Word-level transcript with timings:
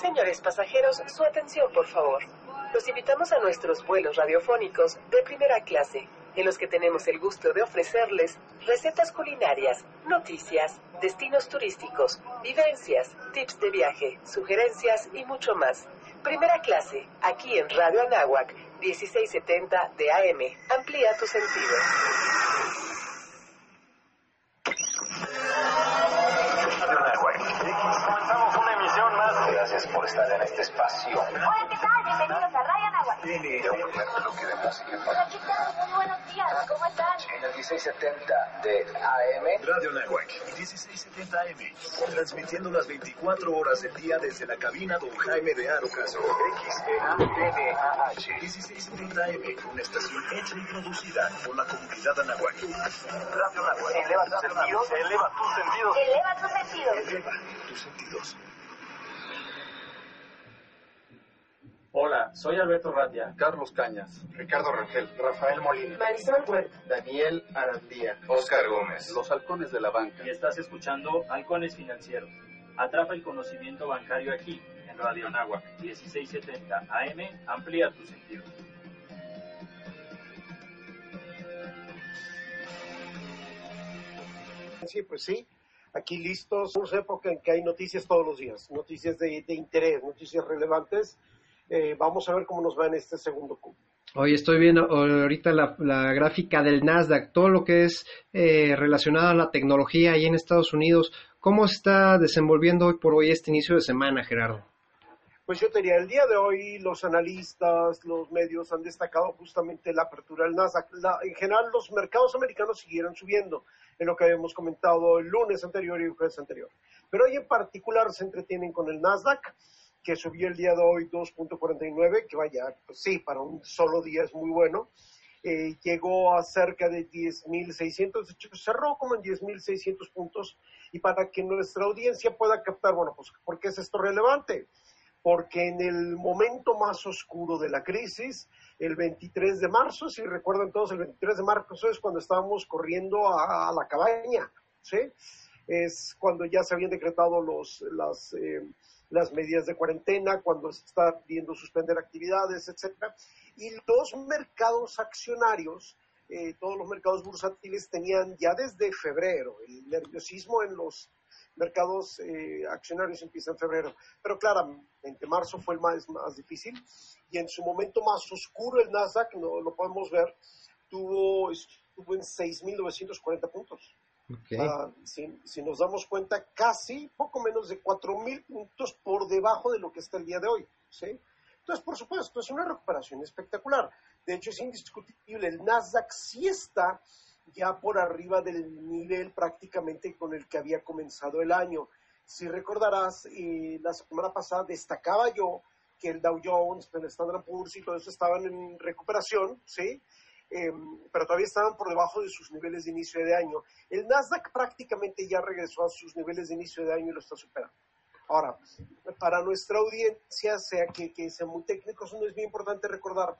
Señores 0.00 0.40
pasajeros, 0.40 1.00
su 1.06 1.22
atención, 1.22 1.72
por 1.72 1.86
favor. 1.86 2.22
Los 2.72 2.88
invitamos 2.88 3.32
a 3.32 3.38
nuestros 3.38 3.86
vuelos 3.86 4.16
radiofónicos 4.16 4.98
de 5.10 5.22
primera 5.22 5.60
clase, 5.60 6.08
en 6.34 6.44
los 6.44 6.58
que 6.58 6.66
tenemos 6.66 7.06
el 7.06 7.20
gusto 7.20 7.52
de 7.52 7.62
ofrecerles 7.62 8.36
recetas 8.66 9.12
culinarias, 9.12 9.84
noticias, 10.06 10.80
destinos 11.00 11.48
turísticos, 11.48 12.20
vivencias, 12.42 13.12
tips 13.32 13.60
de 13.60 13.70
viaje, 13.70 14.18
sugerencias 14.24 15.08
y 15.12 15.24
mucho 15.24 15.54
más. 15.54 15.86
Primera 16.24 16.60
clase, 16.60 17.06
aquí 17.22 17.56
en 17.56 17.70
Radio 17.70 18.02
Anáhuac, 18.02 18.52
1670 18.80 19.92
de 19.96 20.10
AM. 20.10 20.40
Amplía 20.76 21.16
tus 21.18 21.30
sentidos. 21.30 21.80
Comenzamos 28.06 28.56
una 28.56 28.72
emisión 28.74 29.16
más. 29.16 29.34
Gracias 29.84 29.96
por 29.96 30.06
estar 30.06 30.32
en 30.32 30.42
este 30.42 30.62
espacio. 30.62 31.20
Hola, 31.20 31.68
¿qué 31.68 31.76
tal? 31.76 32.04
Bienvenidos 33.22 33.66
a 33.66 33.84
un 33.84 34.22
bloque 34.22 34.46
de 34.46 34.54
música. 34.54 34.98
Hola, 35.06 35.28
¿qué 35.30 35.38
tal? 35.38 35.74
Muy 35.76 35.96
buenos 35.96 36.32
días. 36.32 36.48
¿Cómo 36.68 36.86
están? 36.86 37.20
En 37.36 37.44
el 37.44 37.54
1670 37.54 38.60
de 38.62 38.86
AM. 38.96 39.66
Radio 39.66 39.90
Nahuac, 39.92 40.28
1670 40.56 41.38
AM, 41.38 42.14
transmitiendo 42.14 42.70
las 42.70 42.86
24 42.86 43.54
horas 43.54 43.82
del 43.82 43.94
día 43.96 44.16
desde 44.18 44.46
la 44.46 44.56
cabina 44.56 44.96
Don 44.98 45.14
Jaime 45.16 45.52
de 45.52 45.68
Arocaso. 45.68 46.18
XEANAH. 46.86 47.26
1670 48.40 49.22
AM, 49.22 49.70
una 49.70 49.82
estación 49.82 50.24
hecha 50.32 50.56
y 50.56 50.64
producida 50.64 51.28
por 51.44 51.56
la 51.56 51.64
comunidad 51.66 52.20
Anahuac. 52.20 52.56
Radio 52.62 53.62
Nahuac. 53.62 53.94
Eleva 53.96 54.24
tus 54.24 54.40
sentidos. 54.40 54.90
Eleva 54.92 55.30
tus 55.36 55.54
sentidos. 55.54 55.96
Eleva 55.96 56.36
tus 56.36 56.50
sentidos. 56.52 56.96
Eleva 56.96 57.32
tus 57.68 57.80
sentidos. 57.80 58.36
Hola, 61.96 62.23
soy 62.34 62.56
Alberto 62.56 62.92
Ratia. 62.92 63.32
Carlos 63.36 63.72
Cañas, 63.72 64.24
Ricardo 64.32 64.72
Rangel, 64.72 65.08
Rafael 65.16 65.60
Molina, 65.60 65.96
Marisol 65.96 66.44
Huerta. 66.46 66.82
Daniel 66.88 67.44
Arandía, 67.54 68.18
Oscar 68.28 68.68
Gómez. 68.68 69.10
Los 69.12 69.30
Halcones 69.30 69.70
de 69.70 69.80
la 69.80 69.90
Banca. 69.90 70.26
Y 70.26 70.30
estás 70.30 70.58
escuchando 70.58 71.24
Halcones 71.30 71.76
Financieros. 71.76 72.28
Atrapa 72.76 73.14
el 73.14 73.22
conocimiento 73.22 73.86
bancario 73.86 74.34
aquí, 74.34 74.60
en 74.88 74.98
Radio 74.98 75.28
Anáhuac, 75.28 75.62
1670 75.80 76.86
AM. 76.90 77.20
Amplía 77.46 77.90
tus 77.92 78.08
sentidos. 78.08 78.46
Sí, 84.86 85.02
pues 85.02 85.22
sí. 85.22 85.46
Aquí 85.92 86.18
listos. 86.18 86.72
Somos 86.72 86.92
época 86.92 87.30
en 87.30 87.40
que 87.40 87.52
hay 87.52 87.62
noticias 87.62 88.04
todos 88.06 88.26
los 88.26 88.38
días, 88.38 88.68
noticias 88.70 89.16
de, 89.18 89.42
de 89.46 89.54
interés, 89.54 90.02
noticias 90.02 90.44
relevantes. 90.44 91.16
Eh, 91.70 91.94
vamos 91.98 92.28
a 92.28 92.34
ver 92.34 92.44
cómo 92.46 92.60
nos 92.62 92.78
va 92.78 92.86
en 92.86 92.94
este 92.94 93.16
segundo 93.18 93.56
cupo. 93.56 93.78
Hoy 94.16 94.34
estoy 94.34 94.60
viendo 94.60 94.82
ahorita 94.84 95.50
la, 95.52 95.74
la 95.78 96.12
gráfica 96.12 96.62
del 96.62 96.84
Nasdaq, 96.84 97.32
todo 97.32 97.48
lo 97.48 97.64
que 97.64 97.84
es 97.84 98.06
eh, 98.32 98.76
relacionado 98.76 99.28
a 99.28 99.34
la 99.34 99.50
tecnología 99.50 100.12
ahí 100.12 100.26
en 100.26 100.34
Estados 100.36 100.72
Unidos. 100.72 101.12
¿Cómo 101.40 101.64
está 101.64 102.16
desenvolviendo 102.18 102.86
hoy 102.86 102.94
por 102.98 103.14
hoy 103.14 103.30
este 103.30 103.50
inicio 103.50 103.74
de 103.74 103.80
semana, 103.80 104.22
Gerardo? 104.24 104.62
Pues 105.46 105.60
yo 105.60 105.68
te 105.70 105.80
diría, 105.80 105.96
el 105.96 106.06
día 106.08 106.26
de 106.26 106.36
hoy 106.36 106.78
los 106.78 107.04
analistas, 107.04 108.02
los 108.04 108.30
medios 108.30 108.72
han 108.72 108.82
destacado 108.82 109.32
justamente 109.32 109.92
la 109.92 110.02
apertura 110.04 110.44
del 110.44 110.54
Nasdaq. 110.54 110.86
La- 111.02 111.18
en 111.22 111.34
general 111.34 111.64
los 111.72 111.90
mercados 111.92 112.34
americanos 112.34 112.78
siguieron 112.80 113.14
subiendo, 113.14 113.64
en 113.98 114.06
lo 114.06 114.16
que 114.16 114.24
habíamos 114.24 114.54
comentado 114.54 115.18
el 115.18 115.26
lunes 115.26 115.62
anterior 115.64 116.00
y 116.00 116.04
el 116.04 116.10
jueves 116.12 116.38
anterior. 116.38 116.68
Pero 117.10 117.24
hoy 117.24 117.36
en 117.36 117.46
particular 117.46 118.10
se 118.12 118.24
entretienen 118.24 118.72
con 118.72 118.88
el 118.88 119.00
Nasdaq, 119.02 119.54
que 120.04 120.14
subió 120.14 120.48
el 120.48 120.54
día 120.54 120.74
de 120.74 120.82
hoy 120.82 121.08
2.49, 121.10 122.26
que 122.28 122.36
vaya, 122.36 122.76
pues 122.86 123.00
sí, 123.00 123.18
para 123.18 123.40
un 123.40 123.64
solo 123.64 124.02
día 124.02 124.22
es 124.22 124.34
muy 124.34 124.50
bueno. 124.50 124.90
Eh, 125.42 125.76
llegó 125.82 126.34
a 126.34 126.42
cerca 126.42 126.88
de 126.88 127.10
10.600, 127.10 128.26
de 128.26 128.32
hecho 128.32 128.48
cerró 128.54 128.96
como 128.98 129.14
en 129.16 129.22
10.600 129.22 130.12
puntos. 130.12 130.58
Y 130.92 131.00
para 131.00 131.30
que 131.30 131.42
nuestra 131.42 131.84
audiencia 131.84 132.36
pueda 132.36 132.62
captar, 132.62 132.94
bueno, 132.94 133.14
pues, 133.16 133.32
¿por 133.44 133.58
qué 133.58 133.68
es 133.68 133.78
esto 133.78 133.98
relevante? 133.98 134.68
porque 135.24 135.68
en 135.68 135.80
el 135.80 136.16
momento 136.16 136.78
más 136.78 137.06
oscuro 137.06 137.56
de 137.56 137.70
la 137.70 137.82
crisis, 137.82 138.46
el 138.78 138.94
23 138.94 139.58
de 139.58 139.68
marzo, 139.68 140.10
si 140.10 140.20
recuerdan 140.22 140.70
todos, 140.70 140.92
el 140.92 140.98
23 140.98 141.38
de 141.38 141.42
marzo 141.42 141.88
es 141.88 141.98
cuando 141.98 142.20
estábamos 142.20 142.66
corriendo 142.66 143.26
a, 143.26 143.70
a 143.70 143.72
la 143.72 143.88
cabaña, 143.88 144.52
¿sí? 144.82 144.98
Es 145.66 146.14
cuando 146.18 146.44
ya 146.44 146.62
se 146.62 146.74
habían 146.74 146.90
decretado 146.90 147.40
los, 147.40 147.82
las, 147.92 148.34
eh, 148.34 148.68
las 149.14 149.32
medidas 149.32 149.64
de 149.66 149.76
cuarentena, 149.76 150.42
cuando 150.42 150.72
se 150.72 150.84
está 150.84 151.20
pidiendo 151.20 151.54
suspender 151.54 151.96
actividades, 151.96 152.68
etcétera. 152.68 153.14
Y 153.56 153.70
los 153.86 154.14
mercados 154.26 154.98
accionarios, 154.98 155.96
eh, 156.28 156.54
todos 156.54 156.76
los 156.76 156.88
mercados 156.88 157.22
bursátiles 157.22 157.88
tenían 157.88 158.36
ya 158.36 158.54
desde 158.54 158.92
febrero 158.92 159.56
el 159.68 159.88
nerviosismo 159.88 160.64
en 160.64 160.74
los 160.74 161.10
mercados 161.54 162.18
eh, 162.18 162.64
accionarios 162.68 163.22
empieza 163.22 163.52
en 163.52 163.58
febrero. 163.58 163.94
Pero 164.20 164.36
claramente, 164.36 165.26
marzo 165.28 165.58
fue 165.60 165.74
el 165.74 165.80
más, 165.80 166.08
más 166.08 166.34
difícil 166.34 166.74
y 167.30 167.38
en 167.38 167.48
su 167.48 167.62
momento 167.62 168.02
más 168.02 168.30
oscuro 168.32 168.80
el 168.80 168.90
Nasdaq, 168.90 169.34
no 169.34 169.60
lo 169.60 169.76
podemos 169.76 170.10
ver, 170.10 170.34
tuvo, 170.88 171.52
estuvo 171.52 172.14
en 172.14 172.20
6.940 172.20 173.50
puntos. 173.52 173.96
Ok. 174.30 174.58
Ah, 174.58 174.90
si, 175.04 175.40
si 175.44 175.62
nos 175.62 175.78
damos 175.78 176.06
cuenta, 176.06 176.46
casi 176.54 177.08
poco 177.16 177.40
menos 177.40 177.68
de 177.68 177.82
4.000 177.82 178.46
puntos 178.46 178.94
por 179.02 179.28
debajo 179.28 179.70
de 179.72 179.78
lo 179.78 179.92
que 179.92 180.00
está 180.00 180.16
el 180.16 180.26
día 180.26 180.40
de 180.40 180.48
hoy. 180.48 180.66
¿sí? 180.88 181.20
Entonces, 181.58 181.84
por 181.84 181.96
supuesto, 181.96 182.40
es 182.40 182.50
una 182.50 182.64
recuperación 182.64 183.22
espectacular. 183.22 183.90
De 184.24 184.34
hecho, 184.34 184.50
es 184.50 184.60
indiscutible. 184.60 185.48
El 185.48 185.64
Nasdaq 185.64 186.10
sí 186.10 186.46
está 186.46 187.00
ya 187.46 187.78
por 187.78 187.98
arriba 187.98 188.40
del 188.40 188.88
nivel 188.88 189.32
prácticamente 189.32 190.16
con 190.16 190.34
el 190.34 190.48
que 190.48 190.58
había 190.58 190.82
comenzado 190.82 191.42
el 191.42 191.52
año. 191.52 191.88
Si 192.24 192.48
recordarás, 192.48 193.26
eh, 193.26 193.78
la 193.82 193.92
semana 193.92 194.32
pasada 194.32 194.64
destacaba 194.64 195.32
yo 195.34 195.62
que 195.98 196.08
el 196.08 196.20
Dow 196.20 196.40
Jones, 196.42 196.90
el 196.94 197.04
Standard 197.04 197.44
Poor's 197.44 197.76
y 197.76 197.82
todo 197.82 197.96
eso 197.96 198.10
estaban 198.10 198.44
en 198.46 198.78
recuperación, 198.78 199.60
¿sí? 199.64 200.02
Eh, 200.56 200.72
pero 201.10 201.26
todavía 201.26 201.46
estaban 201.46 201.76
por 201.76 201.88
debajo 201.88 202.22
de 202.22 202.28
sus 202.28 202.52
niveles 202.52 202.84
de 202.84 202.92
inicio 202.92 203.24
de 203.24 203.34
año. 203.34 203.64
El 203.90 204.06
Nasdaq 204.06 204.52
prácticamente 204.52 205.26
ya 205.26 205.40
regresó 205.40 205.82
a 205.84 205.88
sus 205.88 206.14
niveles 206.14 206.46
de 206.48 206.54
inicio 206.54 206.84
de 206.84 206.92
año 206.92 207.08
y 207.10 207.12
lo 207.12 207.18
está 207.18 207.34
superando. 207.34 207.74
Ahora, 208.28 208.56
para 209.18 209.42
nuestra 209.42 209.78
audiencia, 209.80 210.58
sea 210.60 210.86
que, 210.86 211.12
que 211.12 211.28
sean 211.28 211.48
muy 211.50 211.64
técnicos, 211.64 212.12
no 212.14 212.24
es 212.24 212.34
bien 212.36 212.46
importante 212.46 212.86
recordar, 212.86 213.36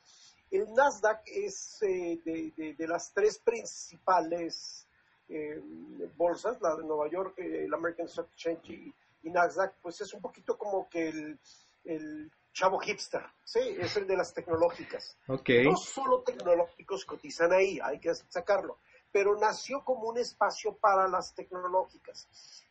el 0.50 0.72
Nasdaq 0.74 1.22
es 1.26 1.80
eh, 1.82 2.18
de, 2.24 2.52
de- 2.56 2.74
de 2.74 2.88
las 2.88 3.12
tres 3.14 3.38
principales 3.38 4.88
eh, 5.28 5.60
bolsas, 6.16 6.60
la 6.60 6.74
de 6.76 6.82
Nueva 6.84 7.08
York, 7.08 7.38
eh, 7.38 7.64
el 7.64 7.72
American 7.74 8.06
Stock 8.06 8.28
Exchange 8.32 8.70
y, 8.70 8.94
y 9.22 9.30
Nasdaq, 9.30 9.74
pues 9.80 10.00
es 10.00 10.12
un 10.12 10.20
poquito 10.20 10.58
como 10.58 10.88
que 10.88 11.08
el, 11.08 11.38
el 11.84 12.30
chavo 12.54 12.78
hipster, 12.78 13.22
¿sí? 13.42 13.58
Es 13.78 13.96
el 13.96 14.06
de 14.06 14.16
las 14.16 14.32
tecnológicas. 14.32 15.18
Ok. 15.26 15.50
No 15.64 15.76
solo 15.76 16.22
tecnológicos 16.22 17.04
cotizan 17.04 17.52
ahí, 17.52 17.78
hay 17.82 17.98
que 17.98 18.14
sacarlo, 18.14 18.78
pero 19.10 19.36
nació 19.38 19.84
como 19.84 20.08
un 20.08 20.18
espacio 20.18 20.76
para 20.78 21.08
las 21.08 21.34
tecnológicas. 21.34 22.28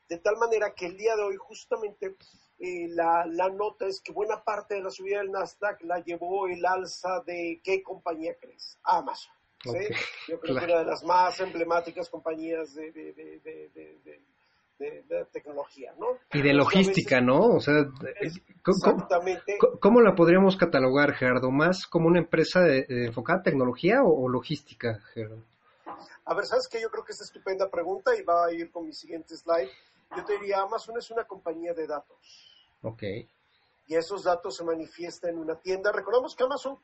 De 0.07 0.17
tal 0.17 0.37
manera 0.37 0.73
que 0.73 0.87
el 0.87 0.97
día 0.97 1.15
de 1.15 1.23
hoy 1.23 1.35
justamente 1.35 2.15
eh, 2.59 2.87
la, 2.89 3.25
la 3.25 3.49
nota 3.49 3.85
es 3.85 3.99
que 3.99 4.13
buena 4.13 4.43
parte 4.43 4.75
de 4.75 4.83
la 4.83 4.89
subida 4.89 5.19
del 5.19 5.31
Nasdaq 5.31 5.81
la 5.83 5.99
llevó 5.99 6.47
el 6.47 6.65
alza 6.65 7.21
de 7.25 7.61
qué 7.63 7.83
compañía 7.83 8.35
crees? 8.39 8.79
Amazon. 8.83 9.33
¿sí? 9.63 9.69
Ok, 9.69 9.75
Yo 10.29 10.39
creo 10.39 10.53
claro. 10.55 10.59
que 10.67 10.73
una 10.73 10.79
de 10.83 10.85
las 10.85 11.03
más 11.03 11.39
emblemáticas 11.41 12.09
compañías 12.09 12.73
de, 12.73 12.91
de, 12.91 13.13
de, 13.13 13.39
de, 13.69 14.21
de- 15.07 15.25
tecnología, 15.31 15.93
¿no? 15.99 16.07
Y 16.33 16.41
de 16.41 16.53
logística, 16.53 17.21
¿no? 17.21 17.39
O 17.55 17.59
sea, 17.59 17.85
¿cómo, 19.79 20.01
la 20.01 20.15
podríamos 20.15 20.55
catalogar, 20.57 21.13
Gerardo? 21.13 21.51
¿Más 21.51 21.87
como 21.87 22.07
una 22.07 22.19
empresa 22.19 22.61
de, 22.61 22.83
de 22.83 23.05
enfocada 23.07 23.39
en 23.39 23.43
tecnología 23.43 24.03
o, 24.03 24.23
o 24.23 24.29
logística, 24.29 24.99
Gerardo? 25.13 25.43
A 26.25 26.33
ver, 26.35 26.45
¿sabes 26.45 26.67
qué? 26.69 26.81
Yo 26.81 26.89
creo 26.89 27.03
que 27.03 27.11
es 27.11 27.21
estupenda 27.21 27.69
pregunta 27.69 28.15
y 28.17 28.23
va 28.23 28.45
a 28.45 28.53
ir 28.53 28.71
con 28.71 28.85
mi 28.85 28.93
siguiente 28.93 29.35
slide. 29.35 29.69
Yo 30.15 30.23
te 30.23 30.33
diría, 30.33 30.61
Amazon 30.61 30.97
es 30.97 31.09
una 31.11 31.25
compañía 31.25 31.73
de 31.73 31.87
datos 31.87 32.17
Ok. 32.81 33.03
y 33.87 33.95
esos 33.95 34.23
datos 34.23 34.55
se 34.55 34.63
manifiestan 34.63 35.31
en 35.31 35.39
una 35.39 35.55
tienda. 35.55 35.91
Recordamos 35.91 36.35
que 36.35 36.43
Amazon 36.43 36.77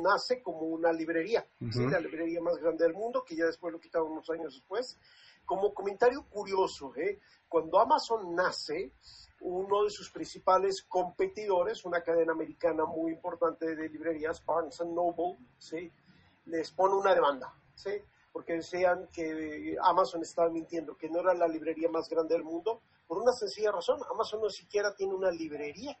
nace 0.00 0.42
como 0.42 0.60
una 0.60 0.92
librería, 0.92 1.46
la 1.60 2.00
librería 2.00 2.40
más 2.40 2.56
grande 2.56 2.84
del 2.84 2.94
mundo, 2.94 3.24
que 3.24 3.36
ya 3.36 3.46
después 3.46 3.72
lo 3.72 3.80
quitaron 3.80 4.12
unos 4.12 4.28
años 4.30 4.54
después. 4.54 4.98
Como 5.44 5.74
comentario 5.74 6.26
curioso, 6.28 6.94
¿eh? 6.96 7.20
cuando 7.48 7.78
Amazon 7.78 8.34
nace, 8.34 8.92
uno 9.40 9.84
de 9.84 9.90
sus 9.90 10.10
principales 10.10 10.82
competidores, 10.88 11.84
una 11.84 12.02
cadena 12.02 12.32
americana 12.32 12.86
muy 12.86 13.12
importante 13.12 13.76
de 13.76 13.88
librerías, 13.88 14.44
Barnes 14.44 14.80
Noble, 14.80 15.38
¿sí? 15.58 15.92
les 16.46 16.70
pone 16.72 16.94
una 16.94 17.14
demanda, 17.14 17.54
¿sí? 17.74 17.90
porque 18.32 18.54
decían 18.54 19.08
que 19.12 19.76
Amazon 19.82 20.22
estaba 20.22 20.48
mintiendo, 20.50 20.96
que 20.96 21.10
no 21.10 21.20
era 21.20 21.34
la 21.34 21.46
librería 21.46 21.88
más 21.88 22.08
grande 22.08 22.34
del 22.34 22.44
mundo, 22.44 22.82
por 23.06 23.18
una 23.18 23.32
sencilla 23.32 23.70
razón, 23.70 24.00
Amazon 24.10 24.40
no 24.40 24.50
siquiera 24.50 24.94
tiene 24.94 25.14
una 25.14 25.30
librería. 25.30 25.96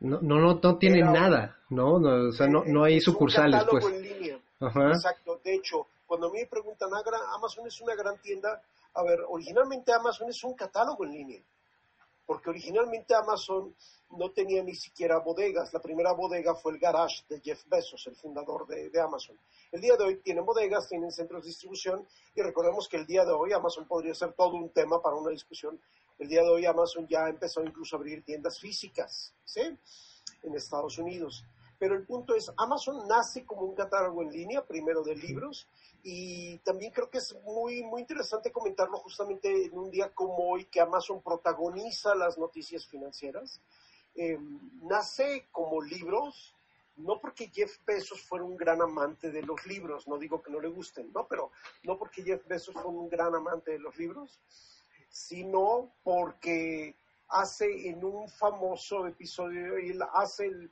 No, 0.00 0.18
no, 0.20 0.38
no, 0.40 0.60
no 0.62 0.78
tienen 0.78 1.00
Era- 1.08 1.12
nada, 1.12 1.56
¿no? 1.70 1.98
No, 1.98 2.28
o 2.28 2.32
sea, 2.32 2.46
no, 2.46 2.64
no 2.64 2.84
hay 2.84 2.96
Es 2.96 3.06
un 3.08 3.14
sucursales, 3.14 3.60
catálogo 3.60 3.80
pues. 3.80 3.94
en 3.94 4.02
línea. 4.02 4.38
Ajá. 4.60 4.88
Exacto. 4.88 5.40
De 5.44 5.54
hecho, 5.54 5.86
cuando 6.06 6.28
a 6.28 6.30
mí 6.30 6.38
me 6.40 6.46
preguntan, 6.46 6.90
"Ah, 6.92 7.02
Amazon 7.34 7.66
es 7.66 7.80
una 7.80 7.94
gran 7.94 8.16
tienda, 8.18 8.60
a 8.94 9.02
ver, 9.02 9.20
originalmente 9.28 9.92
Amazon 9.92 10.28
es 10.30 10.42
un 10.44 10.54
catálogo 10.54 11.04
en 11.04 11.12
línea. 11.12 11.40
Porque 12.26 12.50
originalmente 12.50 13.14
Amazon 13.14 13.74
no 14.10 14.30
tenía 14.30 14.62
ni 14.62 14.74
siquiera 14.74 15.18
bodegas. 15.18 15.72
La 15.72 15.80
primera 15.80 16.12
bodega 16.12 16.54
fue 16.54 16.72
el 16.72 16.78
garage 16.78 17.24
de 17.28 17.40
Jeff 17.40 17.64
Bezos, 17.66 18.06
el 18.06 18.16
fundador 18.16 18.66
de, 18.66 19.00
Amazon. 19.00 19.38
El 19.72 19.80
día 19.80 19.96
de 19.96 20.04
hoy 20.04 20.16
tienen 20.16 20.44
bodegas, 20.44 20.88
tienen 20.88 21.10
centros 21.10 21.42
de 21.42 21.48
distribución 21.48 22.06
y 22.34 22.42
recordemos 22.42 22.88
que 22.88 22.96
el 22.96 23.06
día 23.06 23.24
de 23.24 23.32
hoy 23.32 23.52
Amazon 23.52 23.86
podría 23.86 24.14
ser 24.14 24.32
todo 24.32 24.54
un 24.54 24.70
tema 24.70 25.02
para 25.02 25.16
una 25.16 25.30
discusión. 25.30 25.80
El 26.18 26.28
día 26.28 26.42
de 26.42 26.48
hoy 26.48 26.64
Amazon 26.64 27.06
ya 27.08 27.28
empezó 27.28 27.62
incluso 27.62 27.96
a 27.96 27.98
abrir 27.98 28.24
tiendas 28.24 28.60
físicas, 28.60 29.34
¿sí? 29.44 29.62
En 30.42 30.54
Estados 30.54 30.98
Unidos. 30.98 31.44
Pero 31.78 31.94
el 31.94 32.06
punto 32.06 32.34
es, 32.34 32.52
Amazon 32.56 33.06
nace 33.08 33.44
como 33.44 33.62
un 33.62 33.74
catálogo 33.74 34.22
en 34.22 34.30
línea, 34.30 34.64
primero 34.64 35.02
de 35.02 35.16
libros, 35.16 35.68
y 36.02 36.58
también 36.58 36.92
creo 36.92 37.10
que 37.10 37.18
es 37.18 37.34
muy, 37.44 37.82
muy 37.82 38.02
interesante 38.02 38.52
comentarlo 38.52 38.98
justamente 38.98 39.66
en 39.66 39.76
un 39.76 39.90
día 39.90 40.12
como 40.14 40.50
hoy 40.50 40.66
que 40.66 40.80
Amazon 40.80 41.22
protagoniza 41.22 42.14
las 42.14 42.38
noticias 42.38 42.86
financieras. 42.86 43.60
Eh, 44.14 44.38
nace 44.82 45.48
como 45.50 45.82
libros, 45.82 46.54
no 46.96 47.20
porque 47.20 47.50
Jeff 47.52 47.78
Bezos 47.84 48.20
fuera 48.20 48.44
un 48.44 48.56
gran 48.56 48.80
amante 48.80 49.30
de 49.30 49.42
los 49.42 49.66
libros, 49.66 50.06
no 50.06 50.18
digo 50.18 50.42
que 50.42 50.52
no 50.52 50.60
le 50.60 50.68
gusten, 50.68 51.10
¿no? 51.12 51.26
Pero 51.26 51.50
no 51.82 51.98
porque 51.98 52.22
Jeff 52.22 52.46
Bezos 52.46 52.74
fue 52.74 52.86
un 52.86 53.08
gran 53.08 53.34
amante 53.34 53.72
de 53.72 53.78
los 53.80 53.96
libros, 53.96 54.40
sino 55.08 55.90
porque 56.04 56.94
hace 57.28 57.88
en 57.88 58.04
un 58.04 58.28
famoso 58.28 59.06
episodio, 59.06 59.76
él 59.76 60.00
hace 60.12 60.46
el 60.46 60.70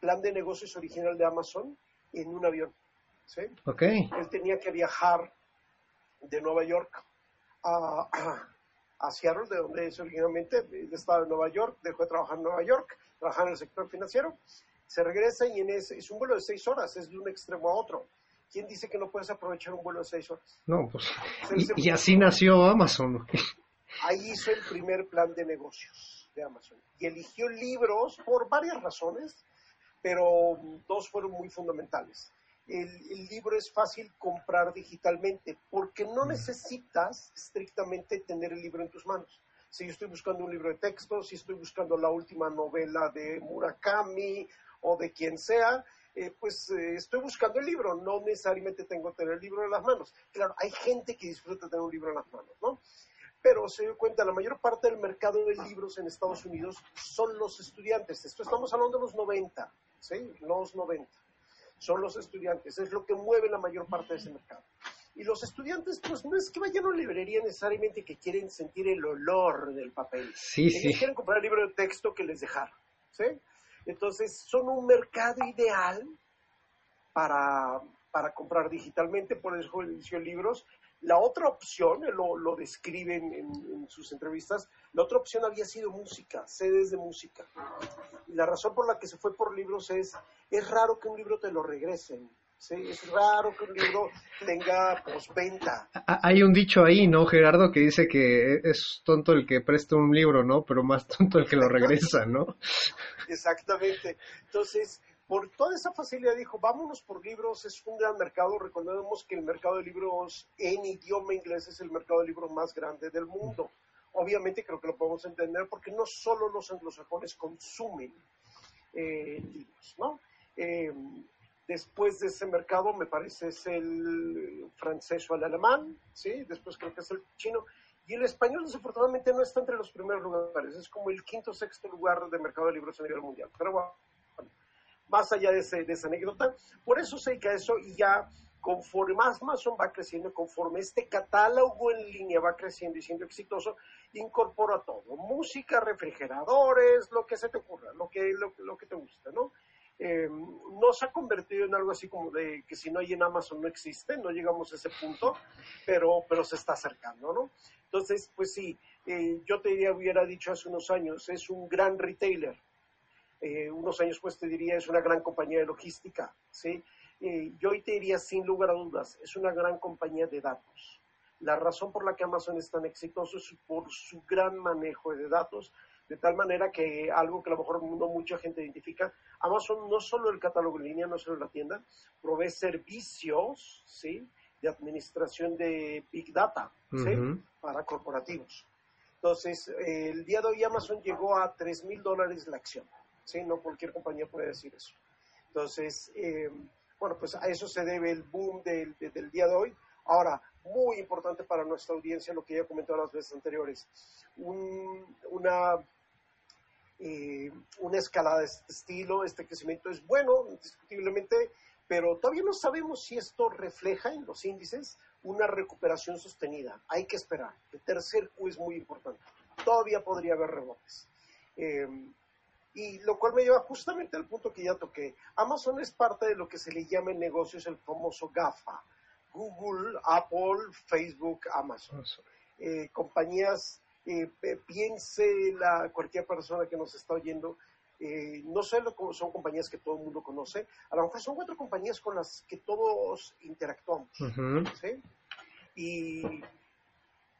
plan 0.00 0.20
de 0.20 0.32
negocios 0.32 0.76
original 0.76 1.16
de 1.16 1.24
Amazon 1.24 1.76
en 2.12 2.28
un 2.28 2.44
avión. 2.44 2.72
¿sí? 3.24 3.42
Ok. 3.64 3.82
Él 3.82 4.28
tenía 4.30 4.58
que 4.58 4.70
viajar 4.70 5.32
de 6.20 6.40
Nueva 6.40 6.64
York 6.64 7.04
a, 7.62 8.08
a 8.98 9.10
Seattle, 9.10 9.48
de 9.48 9.56
donde 9.58 9.86
es 9.86 10.00
originalmente. 10.00 10.58
Él 10.70 10.90
estaba 10.92 11.22
en 11.22 11.28
Nueva 11.28 11.48
York, 11.50 11.78
dejó 11.82 12.04
de 12.04 12.08
trabajar 12.08 12.36
en 12.36 12.42
Nueva 12.42 12.62
York, 12.64 12.98
trabajar 13.18 13.46
en 13.46 13.52
el 13.52 13.58
sector 13.58 13.88
financiero, 13.88 14.38
se 14.86 15.02
regresa 15.02 15.46
y 15.46 15.60
en 15.60 15.70
ese, 15.70 15.96
es 15.96 16.10
un 16.10 16.18
vuelo 16.18 16.34
de 16.34 16.40
seis 16.40 16.66
horas, 16.68 16.96
es 16.96 17.08
de 17.08 17.18
un 17.18 17.28
extremo 17.28 17.68
a 17.68 17.74
otro. 17.74 18.08
¿Quién 18.50 18.66
dice 18.66 18.88
que 18.88 18.98
no 18.98 19.10
puedes 19.10 19.28
aprovechar 19.30 19.74
un 19.74 19.82
vuelo 19.82 20.00
de 20.00 20.04
seis 20.04 20.30
horas? 20.30 20.60
No, 20.66 20.88
pues. 20.90 21.10
Y 21.76 21.90
así 21.90 22.16
nació 22.16 22.64
Amazon. 22.64 23.26
ahí 24.02 24.30
hizo 24.30 24.52
el 24.52 24.60
primer 24.70 25.08
plan 25.08 25.34
de 25.34 25.44
negocios 25.44 26.30
de 26.34 26.44
Amazon 26.44 26.78
y 26.98 27.06
eligió 27.06 27.48
libros 27.48 28.18
por 28.24 28.48
varias 28.48 28.80
razones, 28.82 29.45
pero 30.06 30.56
dos 30.86 31.08
fueron 31.08 31.32
muy 31.32 31.48
fundamentales. 31.48 32.32
El, 32.68 32.88
el 33.10 33.26
libro 33.26 33.56
es 33.56 33.72
fácil 33.72 34.14
comprar 34.16 34.72
digitalmente 34.72 35.58
porque 35.68 36.04
no 36.04 36.24
necesitas 36.24 37.32
estrictamente 37.34 38.20
tener 38.20 38.52
el 38.52 38.62
libro 38.62 38.84
en 38.84 38.88
tus 38.88 39.04
manos. 39.04 39.42
Si 39.68 39.84
yo 39.84 39.90
estoy 39.90 40.06
buscando 40.06 40.44
un 40.44 40.52
libro 40.52 40.68
de 40.68 40.76
texto, 40.76 41.24
si 41.24 41.34
estoy 41.34 41.56
buscando 41.56 41.96
la 41.96 42.08
última 42.08 42.48
novela 42.48 43.08
de 43.08 43.40
Murakami 43.40 44.48
o 44.82 44.96
de 44.96 45.10
quien 45.12 45.38
sea, 45.38 45.84
eh, 46.14 46.30
pues 46.38 46.70
eh, 46.70 46.94
estoy 46.94 47.18
buscando 47.18 47.58
el 47.58 47.66
libro, 47.66 47.96
no 47.96 48.20
necesariamente 48.20 48.84
tengo 48.84 49.10
que 49.10 49.16
tener 49.16 49.34
el 49.34 49.40
libro 49.40 49.64
en 49.64 49.72
las 49.72 49.82
manos. 49.82 50.14
Claro, 50.30 50.54
hay 50.58 50.70
gente 50.70 51.16
que 51.16 51.26
disfruta 51.26 51.68
tener 51.68 51.82
un 51.82 51.90
libro 51.90 52.10
en 52.10 52.14
las 52.14 52.32
manos, 52.32 52.56
¿no? 52.62 52.80
Pero 53.42 53.68
se 53.68 53.84
dio 53.84 53.96
cuenta, 53.96 54.24
la 54.24 54.32
mayor 54.32 54.60
parte 54.60 54.90
del 54.90 54.98
mercado 54.98 55.44
de 55.44 55.54
libros 55.54 55.98
en 55.98 56.06
Estados 56.06 56.44
Unidos 56.44 56.76
son 56.94 57.38
los 57.38 57.60
estudiantes. 57.60 58.24
Esto 58.24 58.42
estamos 58.42 58.72
hablando 58.72 58.98
de 58.98 59.04
los 59.04 59.14
90, 59.14 59.72
¿sí? 60.00 60.32
Los 60.40 60.74
90. 60.74 61.08
Son 61.78 62.00
los 62.00 62.16
estudiantes, 62.16 62.78
es 62.78 62.90
lo 62.90 63.04
que 63.04 63.14
mueve 63.14 63.48
la 63.48 63.58
mayor 63.58 63.86
parte 63.86 64.14
de 64.14 64.20
ese 64.20 64.30
mercado. 64.30 64.64
Y 65.14 65.24
los 65.24 65.42
estudiantes, 65.42 66.00
pues 66.00 66.24
no 66.24 66.36
es 66.36 66.50
que 66.50 66.60
vayan 66.60 66.84
a 66.84 66.88
una 66.88 66.98
librería 66.98 67.40
necesariamente 67.42 68.04
que 68.04 68.16
quieren 68.16 68.50
sentir 68.50 68.88
el 68.88 69.02
olor 69.04 69.72
del 69.74 69.92
papel. 69.92 70.30
Sí, 70.34 70.70
sí. 70.70 70.92
quieren 70.94 71.14
comprar 71.14 71.38
el 71.38 71.44
libro 71.44 71.66
de 71.66 71.72
texto 71.72 72.12
que 72.12 72.24
les 72.24 72.40
dejaron, 72.40 72.76
¿sí? 73.10 73.24
Entonces, 73.86 74.36
son 74.36 74.68
un 74.68 74.86
mercado 74.86 75.42
ideal 75.44 76.06
para, 77.12 77.80
para 78.10 78.34
comprar 78.34 78.68
digitalmente, 78.68 79.36
por 79.36 79.58
eso 79.58 79.80
eligió 79.80 80.18
libros. 80.18 80.66
La 81.02 81.18
otra 81.18 81.48
opción, 81.48 82.00
lo, 82.14 82.36
lo 82.36 82.56
describe 82.56 83.16
en, 83.16 83.32
en- 83.34 83.86
sus 83.88 84.10
entrevistas, 84.12 84.68
la 84.92 85.04
otra 85.04 85.18
opción 85.18 85.44
había 85.44 85.64
sido 85.64 85.90
música, 85.92 86.44
sedes 86.48 86.90
de 86.90 86.96
música. 86.96 87.46
Y 88.26 88.34
la 88.34 88.46
razón 88.46 88.74
por 88.74 88.86
la 88.86 88.98
que 88.98 89.06
se 89.06 89.16
fue 89.16 89.36
por 89.36 89.56
libros 89.56 89.90
es, 89.90 90.12
es 90.50 90.68
raro 90.70 90.98
que 90.98 91.08
un 91.08 91.16
libro 91.16 91.38
te 91.38 91.52
lo 91.52 91.62
regresen. 91.62 92.28
¿sí? 92.58 92.74
Es 92.88 93.08
raro 93.10 93.54
que 93.56 93.64
un 93.64 93.74
libro 93.74 94.10
tenga 94.44 95.04
postventa. 95.04 95.88
Hay 96.22 96.42
un 96.42 96.52
dicho 96.52 96.82
ahí, 96.84 97.06
¿no, 97.06 97.24
Gerardo? 97.26 97.70
Que 97.70 97.80
dice 97.80 98.08
que 98.08 98.60
es 98.64 99.02
tonto 99.04 99.32
el 99.32 99.46
que 99.46 99.60
presta 99.60 99.94
un 99.94 100.10
libro, 100.12 100.42
¿no? 100.42 100.64
Pero 100.64 100.82
más 100.82 101.06
tonto 101.06 101.38
el 101.38 101.46
que 101.46 101.56
lo 101.56 101.68
regresa, 101.68 102.26
¿no? 102.26 102.56
Exactamente. 103.28 104.16
Entonces, 104.46 105.00
por 105.26 105.50
toda 105.50 105.74
esa 105.74 105.92
facilidad 105.92 106.36
dijo, 106.36 106.58
vámonos 106.58 107.02
por 107.02 107.24
libros, 107.24 107.64
es 107.64 107.84
un 107.86 107.98
gran 107.98 108.16
mercado. 108.16 108.58
Recordemos 108.58 109.24
que 109.24 109.34
el 109.34 109.42
mercado 109.42 109.76
de 109.76 109.82
libros 109.82 110.48
en 110.56 110.84
idioma 110.84 111.34
inglés 111.34 111.66
es 111.66 111.80
el 111.80 111.90
mercado 111.90 112.20
de 112.20 112.28
libros 112.28 112.50
más 112.52 112.72
grande 112.72 113.10
del 113.10 113.26
mundo. 113.26 113.70
Obviamente 114.12 114.64
creo 114.64 114.80
que 114.80 114.86
lo 114.86 114.96
podemos 114.96 115.24
entender 115.24 115.68
porque 115.68 115.90
no 115.90 116.06
solo 116.06 116.48
los 116.48 116.70
anglosajones 116.70 117.34
consumen 117.34 118.14
eh, 118.92 119.42
libros, 119.52 119.94
¿no? 119.98 120.20
Eh, 120.56 120.94
después 121.66 122.20
de 122.20 122.28
ese 122.28 122.46
mercado 122.46 122.92
me 122.94 123.06
parece 123.06 123.48
es 123.48 123.66
el 123.66 124.70
francés 124.76 125.28
o 125.28 125.34
el 125.34 125.44
alemán, 125.44 125.98
¿sí? 126.12 126.44
Después 126.44 126.78
creo 126.78 126.94
que 126.94 127.00
es 127.00 127.10
el 127.10 127.22
chino. 127.36 127.66
Y 128.06 128.14
el 128.14 128.24
español 128.24 128.64
desafortunadamente 128.64 129.32
no 129.32 129.42
está 129.42 129.58
entre 129.58 129.76
los 129.76 129.90
primeros 129.90 130.22
lugares, 130.22 130.76
es 130.76 130.88
como 130.88 131.10
el 131.10 131.24
quinto 131.24 131.50
o 131.50 131.54
sexto 131.54 131.88
lugar 131.88 132.30
de 132.30 132.38
mercado 132.38 132.68
de 132.68 132.74
libros 132.74 133.00
a 133.00 133.02
nivel 133.02 133.20
mundial. 133.20 133.50
Pero 133.58 133.72
bueno, 133.72 133.92
más 135.08 135.32
allá 135.32 135.52
de, 135.52 135.60
ese- 135.60 135.84
de 135.84 135.92
esa 135.92 136.08
anécdota, 136.08 136.54
por 136.84 136.98
eso 136.98 137.16
se 137.18 137.30
dedica 137.30 137.50
a 137.50 137.54
eso 137.54 137.78
y 137.78 137.94
ya 137.96 138.28
conforme 138.60 139.14
más 139.14 139.40
Amazon 139.40 139.76
va 139.80 139.92
creciendo, 139.92 140.34
conforme 140.34 140.80
este 140.80 141.08
catálogo 141.08 141.92
en 141.92 142.04
línea 142.10 142.40
va 142.40 142.56
creciendo 142.56 142.98
y 142.98 143.02
siendo 143.02 143.24
exitoso, 143.24 143.76
incorpora 144.12 144.82
todo, 144.84 145.16
música, 145.16 145.78
refrigeradores, 145.78 147.10
lo 147.12 147.26
que 147.26 147.36
se 147.36 147.48
te 147.48 147.58
ocurra, 147.58 147.92
lo 147.94 148.08
que, 148.08 148.32
lo, 148.32 148.54
lo 148.58 148.76
que 148.76 148.86
te 148.86 148.96
gusta, 148.96 149.30
¿no? 149.30 149.52
Eh, 149.98 150.28
no 150.28 150.92
se 150.92 151.06
ha 151.06 151.12
convertido 151.12 151.64
en 151.64 151.74
algo 151.74 151.90
así 151.92 152.06
como 152.08 152.30
de 152.30 152.64
que 152.66 152.76
si 152.76 152.90
no 152.90 153.00
hay 153.00 153.12
en 153.14 153.22
Amazon 153.22 153.60
no 153.62 153.68
existe, 153.68 154.18
no 154.18 154.30
llegamos 154.30 154.70
a 154.72 154.76
ese 154.76 154.90
punto, 155.00 155.34
pero, 155.86 156.24
pero 156.28 156.44
se 156.44 156.56
está 156.56 156.74
acercando, 156.74 157.32
¿no? 157.32 157.50
Entonces, 157.84 158.30
pues 158.34 158.52
sí, 158.52 158.78
eh, 159.06 159.40
yo 159.46 159.60
te 159.62 159.70
diría, 159.70 159.92
hubiera 159.92 160.26
dicho 160.26 160.52
hace 160.52 160.68
unos 160.68 160.90
años, 160.90 161.28
es 161.30 161.48
un 161.48 161.66
gran 161.68 161.98
retailer, 161.98 162.58
eh, 163.40 163.70
unos 163.70 164.00
años 164.00 164.18
pues 164.20 164.38
te 164.38 164.46
diría 164.46 164.76
es 164.76 164.88
una 164.88 165.00
gran 165.00 165.20
compañía 165.22 165.58
de 165.58 165.66
logística, 165.66 166.34
¿sí? 166.50 166.82
Eh, 167.20 167.52
yo 167.58 167.70
hoy 167.70 167.82
te 167.82 167.92
diría 167.92 168.18
sin 168.18 168.44
lugar 168.44 168.70
a 168.70 168.74
dudas, 168.74 169.18
es 169.22 169.36
una 169.36 169.52
gran 169.52 169.78
compañía 169.78 170.26
de 170.26 170.40
datos. 170.40 171.00
La 171.40 171.56
razón 171.56 171.92
por 171.92 172.04
la 172.04 172.16
que 172.16 172.24
Amazon 172.24 172.56
es 172.56 172.70
tan 172.70 172.86
exitoso 172.86 173.36
es 173.36 173.54
por 173.66 173.90
su 173.90 174.22
gran 174.22 174.56
manejo 174.56 175.14
de 175.14 175.28
datos, 175.28 175.72
de 176.08 176.16
tal 176.16 176.34
manera 176.34 176.70
que 176.70 177.10
algo 177.10 177.42
que 177.42 177.50
a 177.50 177.54
lo 177.54 177.58
mejor 177.58 177.82
no 177.82 178.08
mucha 178.08 178.38
gente 178.38 178.62
identifica, 178.62 179.12
Amazon 179.40 179.90
no 179.90 180.00
solo 180.00 180.30
el 180.30 180.38
catálogo 180.38 180.78
en 180.78 180.84
línea, 180.84 181.06
no 181.06 181.18
solo 181.18 181.38
la 181.38 181.48
tienda, 181.48 181.84
provee 182.22 182.50
servicios, 182.50 183.82
¿sí? 183.86 184.28
De 184.60 184.68
administración 184.68 185.56
de 185.56 186.06
Big 186.10 186.32
Data, 186.32 186.72
¿sí? 186.90 187.12
Para 187.60 187.84
corporativos. 187.84 188.66
Entonces, 189.16 189.68
eh, 189.68 190.10
el 190.10 190.24
día 190.24 190.40
de 190.40 190.48
hoy 190.48 190.64
Amazon 190.64 191.02
llegó 191.02 191.36
a 191.36 191.54
3 191.54 191.84
mil 191.84 192.02
dólares 192.02 192.46
la 192.46 192.56
acción. 192.56 192.88
¿Sí? 193.26 193.42
No 193.44 193.60
cualquier 193.60 193.92
compañía 193.92 194.26
puede 194.26 194.46
decir 194.46 194.74
eso. 194.74 194.94
Entonces, 195.48 196.10
eh, 196.14 196.50
bueno, 196.98 197.18
pues 197.18 197.34
a 197.34 197.46
eso 197.48 197.68
se 197.68 197.84
debe 197.84 198.10
el 198.10 198.22
boom 198.22 198.62
del, 198.62 198.96
de- 198.98 199.10
del 199.10 199.30
día 199.30 199.46
de 199.46 199.54
hoy. 199.54 199.76
Ahora, 200.06 200.40
muy 200.64 200.98
importante 200.98 201.44
para 201.44 201.64
nuestra 201.64 201.94
audiencia, 201.94 202.32
lo 202.32 202.44
que 202.44 202.54
ya 202.54 202.60
he 202.60 202.66
comentado 202.66 202.98
las 202.98 203.12
veces 203.12 203.32
anteriores, 203.34 203.86
un- 204.36 205.16
una, 205.30 205.76
eh, 206.98 207.50
una 207.80 207.98
escalada 207.98 208.38
de 208.38 208.46
este 208.46 208.72
estilo, 208.72 209.24
este 209.24 209.46
crecimiento 209.46 209.90
es 209.90 210.04
bueno, 210.06 210.46
indiscutiblemente, 210.48 211.50
pero 211.86 212.16
todavía 212.18 212.42
no 212.42 212.52
sabemos 212.52 213.04
si 213.04 213.16
esto 213.18 213.48
refleja 213.48 214.12
en 214.12 214.24
los 214.26 214.44
índices 214.44 214.98
una 215.22 215.46
recuperación 215.46 216.18
sostenida. 216.18 216.80
Hay 216.88 217.04
que 217.06 217.16
esperar. 217.16 217.54
El 217.72 217.80
tercer 217.80 218.30
Q 218.30 218.48
es 218.48 218.58
muy 218.58 218.76
importante. 218.76 219.20
Todavía 219.64 220.02
podría 220.02 220.34
haber 220.34 220.50
rebotes. 220.50 221.08
Eh, 221.56 221.86
y 222.76 222.98
lo 223.00 223.18
cual 223.18 223.32
me 223.32 223.42
lleva 223.42 223.60
justamente 223.60 224.18
al 224.18 224.26
punto 224.26 224.52
que 224.52 224.62
ya 224.62 224.74
toqué. 224.74 225.16
Amazon 225.34 225.80
es 225.80 225.90
parte 225.90 226.26
de 226.26 226.34
lo 226.34 226.46
que 226.46 226.58
se 226.58 226.70
le 226.70 226.84
llama 226.84 227.10
en 227.10 227.18
negocios 227.18 227.66
el 227.66 227.78
famoso 227.78 228.28
GAFA. 228.28 228.82
Google, 229.32 229.98
Apple, 230.04 230.72
Facebook, 230.84 231.40
Amazon. 231.54 232.04
Eh, 232.58 232.90
compañías, 232.92 233.80
eh, 234.04 234.30
piense 234.66 235.54
la, 235.58 235.90
cualquier 235.90 236.26
persona 236.26 236.66
que 236.68 236.76
nos 236.76 236.94
está 236.94 237.14
oyendo, 237.14 237.56
Eh, 237.98 238.42
no 238.44 238.62
sé, 238.62 238.82
lo, 238.82 238.94
son 239.14 239.32
compañías 239.32 239.70
que 239.70 239.78
todo 239.78 239.96
el 239.96 240.04
mundo 240.04 240.22
conoce. 240.22 240.66
A 240.90 240.96
lo 240.96 241.04
mejor 241.04 241.18
son 241.18 241.34
cuatro 241.34 241.56
compañías 241.56 241.98
con 241.98 242.14
las 242.14 242.44
que 242.46 242.58
todos 242.58 243.34
interactuamos. 243.40 244.10
¿sí? 244.82 245.00
Y 245.76 246.42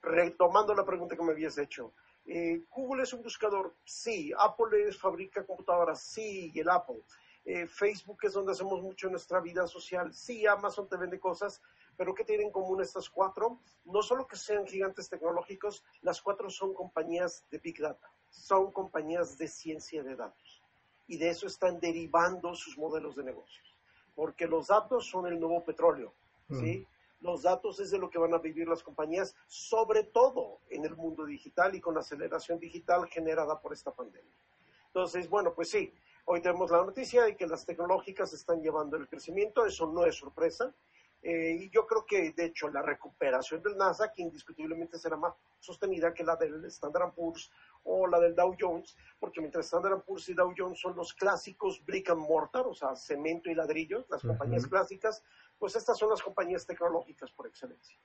retomando 0.00 0.74
la 0.74 0.86
pregunta 0.86 1.14
que 1.14 1.22
me 1.22 1.32
habías 1.32 1.58
hecho, 1.58 1.92
eh, 2.26 2.64
Google 2.70 3.04
es 3.04 3.12
un 3.12 3.22
buscador, 3.22 3.74
sí. 3.84 4.32
Apple 4.36 4.92
fabrica 4.92 5.44
computadoras, 5.44 6.00
sí. 6.00 6.52
El 6.54 6.68
Apple. 6.68 7.02
Eh, 7.44 7.66
Facebook 7.66 8.18
es 8.24 8.32
donde 8.32 8.52
hacemos 8.52 8.82
mucho 8.82 9.08
nuestra 9.08 9.40
vida 9.40 9.66
social, 9.68 10.12
sí. 10.12 10.46
Amazon 10.46 10.88
te 10.88 10.96
vende 10.96 11.20
cosas, 11.20 11.62
pero 11.96 12.12
¿qué 12.14 12.24
tienen 12.24 12.46
en 12.46 12.52
común 12.52 12.82
estas 12.82 13.08
cuatro? 13.08 13.60
No 13.84 14.02
solo 14.02 14.26
que 14.26 14.36
sean 14.36 14.66
gigantes 14.66 15.08
tecnológicos, 15.08 15.84
las 16.02 16.20
cuatro 16.20 16.50
son 16.50 16.74
compañías 16.74 17.44
de 17.50 17.58
Big 17.58 17.80
Data, 17.80 18.10
son 18.30 18.72
compañías 18.72 19.38
de 19.38 19.46
ciencia 19.46 20.02
de 20.02 20.16
datos. 20.16 20.62
Y 21.06 21.18
de 21.18 21.28
eso 21.30 21.46
están 21.46 21.78
derivando 21.78 22.52
sus 22.56 22.76
modelos 22.76 23.14
de 23.14 23.22
negocios. 23.22 23.76
Porque 24.16 24.48
los 24.48 24.66
datos 24.66 25.06
son 25.08 25.28
el 25.28 25.38
nuevo 25.38 25.62
petróleo, 25.62 26.12
¿sí? 26.50 26.84
Los 27.20 27.42
datos 27.42 27.80
es 27.80 27.90
de 27.90 27.98
lo 27.98 28.10
que 28.10 28.18
van 28.18 28.34
a 28.34 28.38
vivir 28.38 28.68
las 28.68 28.82
compañías, 28.82 29.34
sobre 29.46 30.04
todo 30.04 30.60
en 30.68 30.84
el 30.84 30.96
mundo 30.96 31.24
digital 31.24 31.74
y 31.74 31.80
con 31.80 31.94
la 31.94 32.00
aceleración 32.00 32.58
digital 32.58 33.06
generada 33.08 33.60
por 33.60 33.72
esta 33.72 33.92
pandemia. 33.92 34.32
Entonces, 34.88 35.28
bueno, 35.28 35.54
pues 35.54 35.70
sí, 35.70 35.92
hoy 36.24 36.40
tenemos 36.40 36.70
la 36.70 36.84
noticia 36.84 37.24
de 37.24 37.36
que 37.36 37.46
las 37.46 37.64
tecnológicas 37.64 38.32
están 38.32 38.62
llevando 38.62 38.96
el 38.96 39.08
crecimiento, 39.08 39.66
eso 39.66 39.86
no 39.86 40.04
es 40.04 40.16
sorpresa. 40.16 40.74
Eh, 41.22 41.58
y 41.60 41.70
yo 41.70 41.86
creo 41.86 42.06
que, 42.06 42.30
de 42.32 42.44
hecho, 42.44 42.68
la 42.68 42.82
recuperación 42.82 43.62
del 43.62 43.76
Nasdaq 43.76 44.18
indiscutiblemente 44.18 44.98
será 44.98 45.16
más 45.16 45.34
sostenida 45.58 46.14
que 46.14 46.22
la 46.22 46.36
del 46.36 46.64
Standard 46.66 47.12
Poor's 47.14 47.50
o 47.86 48.06
la 48.06 48.20
del 48.20 48.34
Dow 48.34 48.54
Jones, 48.58 48.96
porque 49.18 49.40
mientras 49.40 49.66
Standard 49.66 50.02
Poor's 50.02 50.28
y 50.28 50.34
Dow 50.34 50.52
Jones 50.56 50.80
son 50.80 50.96
los 50.96 51.14
clásicos 51.14 51.84
brick 51.84 52.10
and 52.10 52.20
mortar, 52.20 52.66
o 52.66 52.74
sea, 52.74 52.94
cemento 52.94 53.50
y 53.50 53.54
ladrillos, 53.54 54.06
las 54.10 54.22
compañías 54.22 54.66
clásicas, 54.66 55.22
pues 55.58 55.76
estas 55.76 55.98
son 55.98 56.10
las 56.10 56.22
compañías 56.22 56.66
tecnológicas 56.66 57.30
por 57.30 57.46
excelencia. 57.46 57.98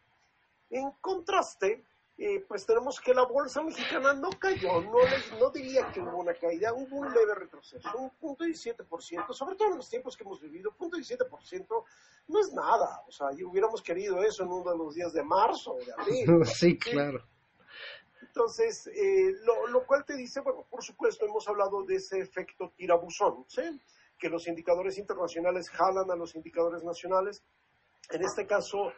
En 0.69 0.91
contraste, 1.01 1.83
eh, 2.17 2.45
pues 2.47 2.65
tenemos 2.65 2.99
que 2.99 3.13
la 3.13 3.23
bolsa 3.23 3.63
mexicana 3.63 4.13
no 4.13 4.29
cayó, 4.37 4.81
no, 4.81 4.99
no 5.39 5.49
diría 5.49 5.91
que 5.91 6.01
hubo 6.01 6.17
una 6.17 6.33
caída, 6.35 6.71
hubo 6.73 6.97
un 6.97 7.11
leve 7.11 7.33
retroceso, 7.33 7.89
un 7.97 8.11
punto 8.11 8.45
y 8.45 8.53
siete 8.53 8.83
por 8.83 9.01
ciento, 9.01 9.33
sobre 9.33 9.55
todo 9.55 9.69
en 9.69 9.77
los 9.77 9.89
tiempos 9.89 10.15
que 10.15 10.23
hemos 10.23 10.39
vivido, 10.39 10.71
punto 10.71 10.97
y 10.97 11.03
siete 11.03 11.25
por 11.25 11.41
ciento 11.43 11.85
no 12.27 12.39
es 12.39 12.53
nada, 12.53 13.01
o 13.07 13.11
sea, 13.11 13.29
hubiéramos 13.29 13.81
querido 13.81 14.21
eso 14.21 14.43
en 14.43 14.49
uno 14.49 14.71
de 14.71 14.77
los 14.77 14.93
días 14.93 15.13
de 15.13 15.23
marzo 15.23 15.77
de 15.77 15.91
abril. 15.93 16.45
Sí, 16.45 16.77
claro. 16.77 17.25
Entonces, 18.33 18.87
eh, 18.87 19.35
lo, 19.43 19.67
lo, 19.67 19.85
cual 19.85 20.05
te 20.05 20.15
dice, 20.15 20.39
bueno, 20.39 20.65
por 20.69 20.81
supuesto, 20.81 21.25
hemos 21.25 21.45
hablado 21.49 21.83
de 21.83 21.95
ese 21.97 22.19
efecto 22.19 22.71
tirabuzón, 22.77 23.43
¿sí? 23.49 23.61
que 24.17 24.29
los 24.29 24.47
indicadores 24.47 24.97
internacionales 24.97 25.69
jalan 25.69 26.09
a 26.09 26.15
los 26.15 26.33
indicadores 26.35 26.81
nacionales. 26.81 27.43
En 28.09 28.23
este 28.23 28.47
caso, 28.47 28.93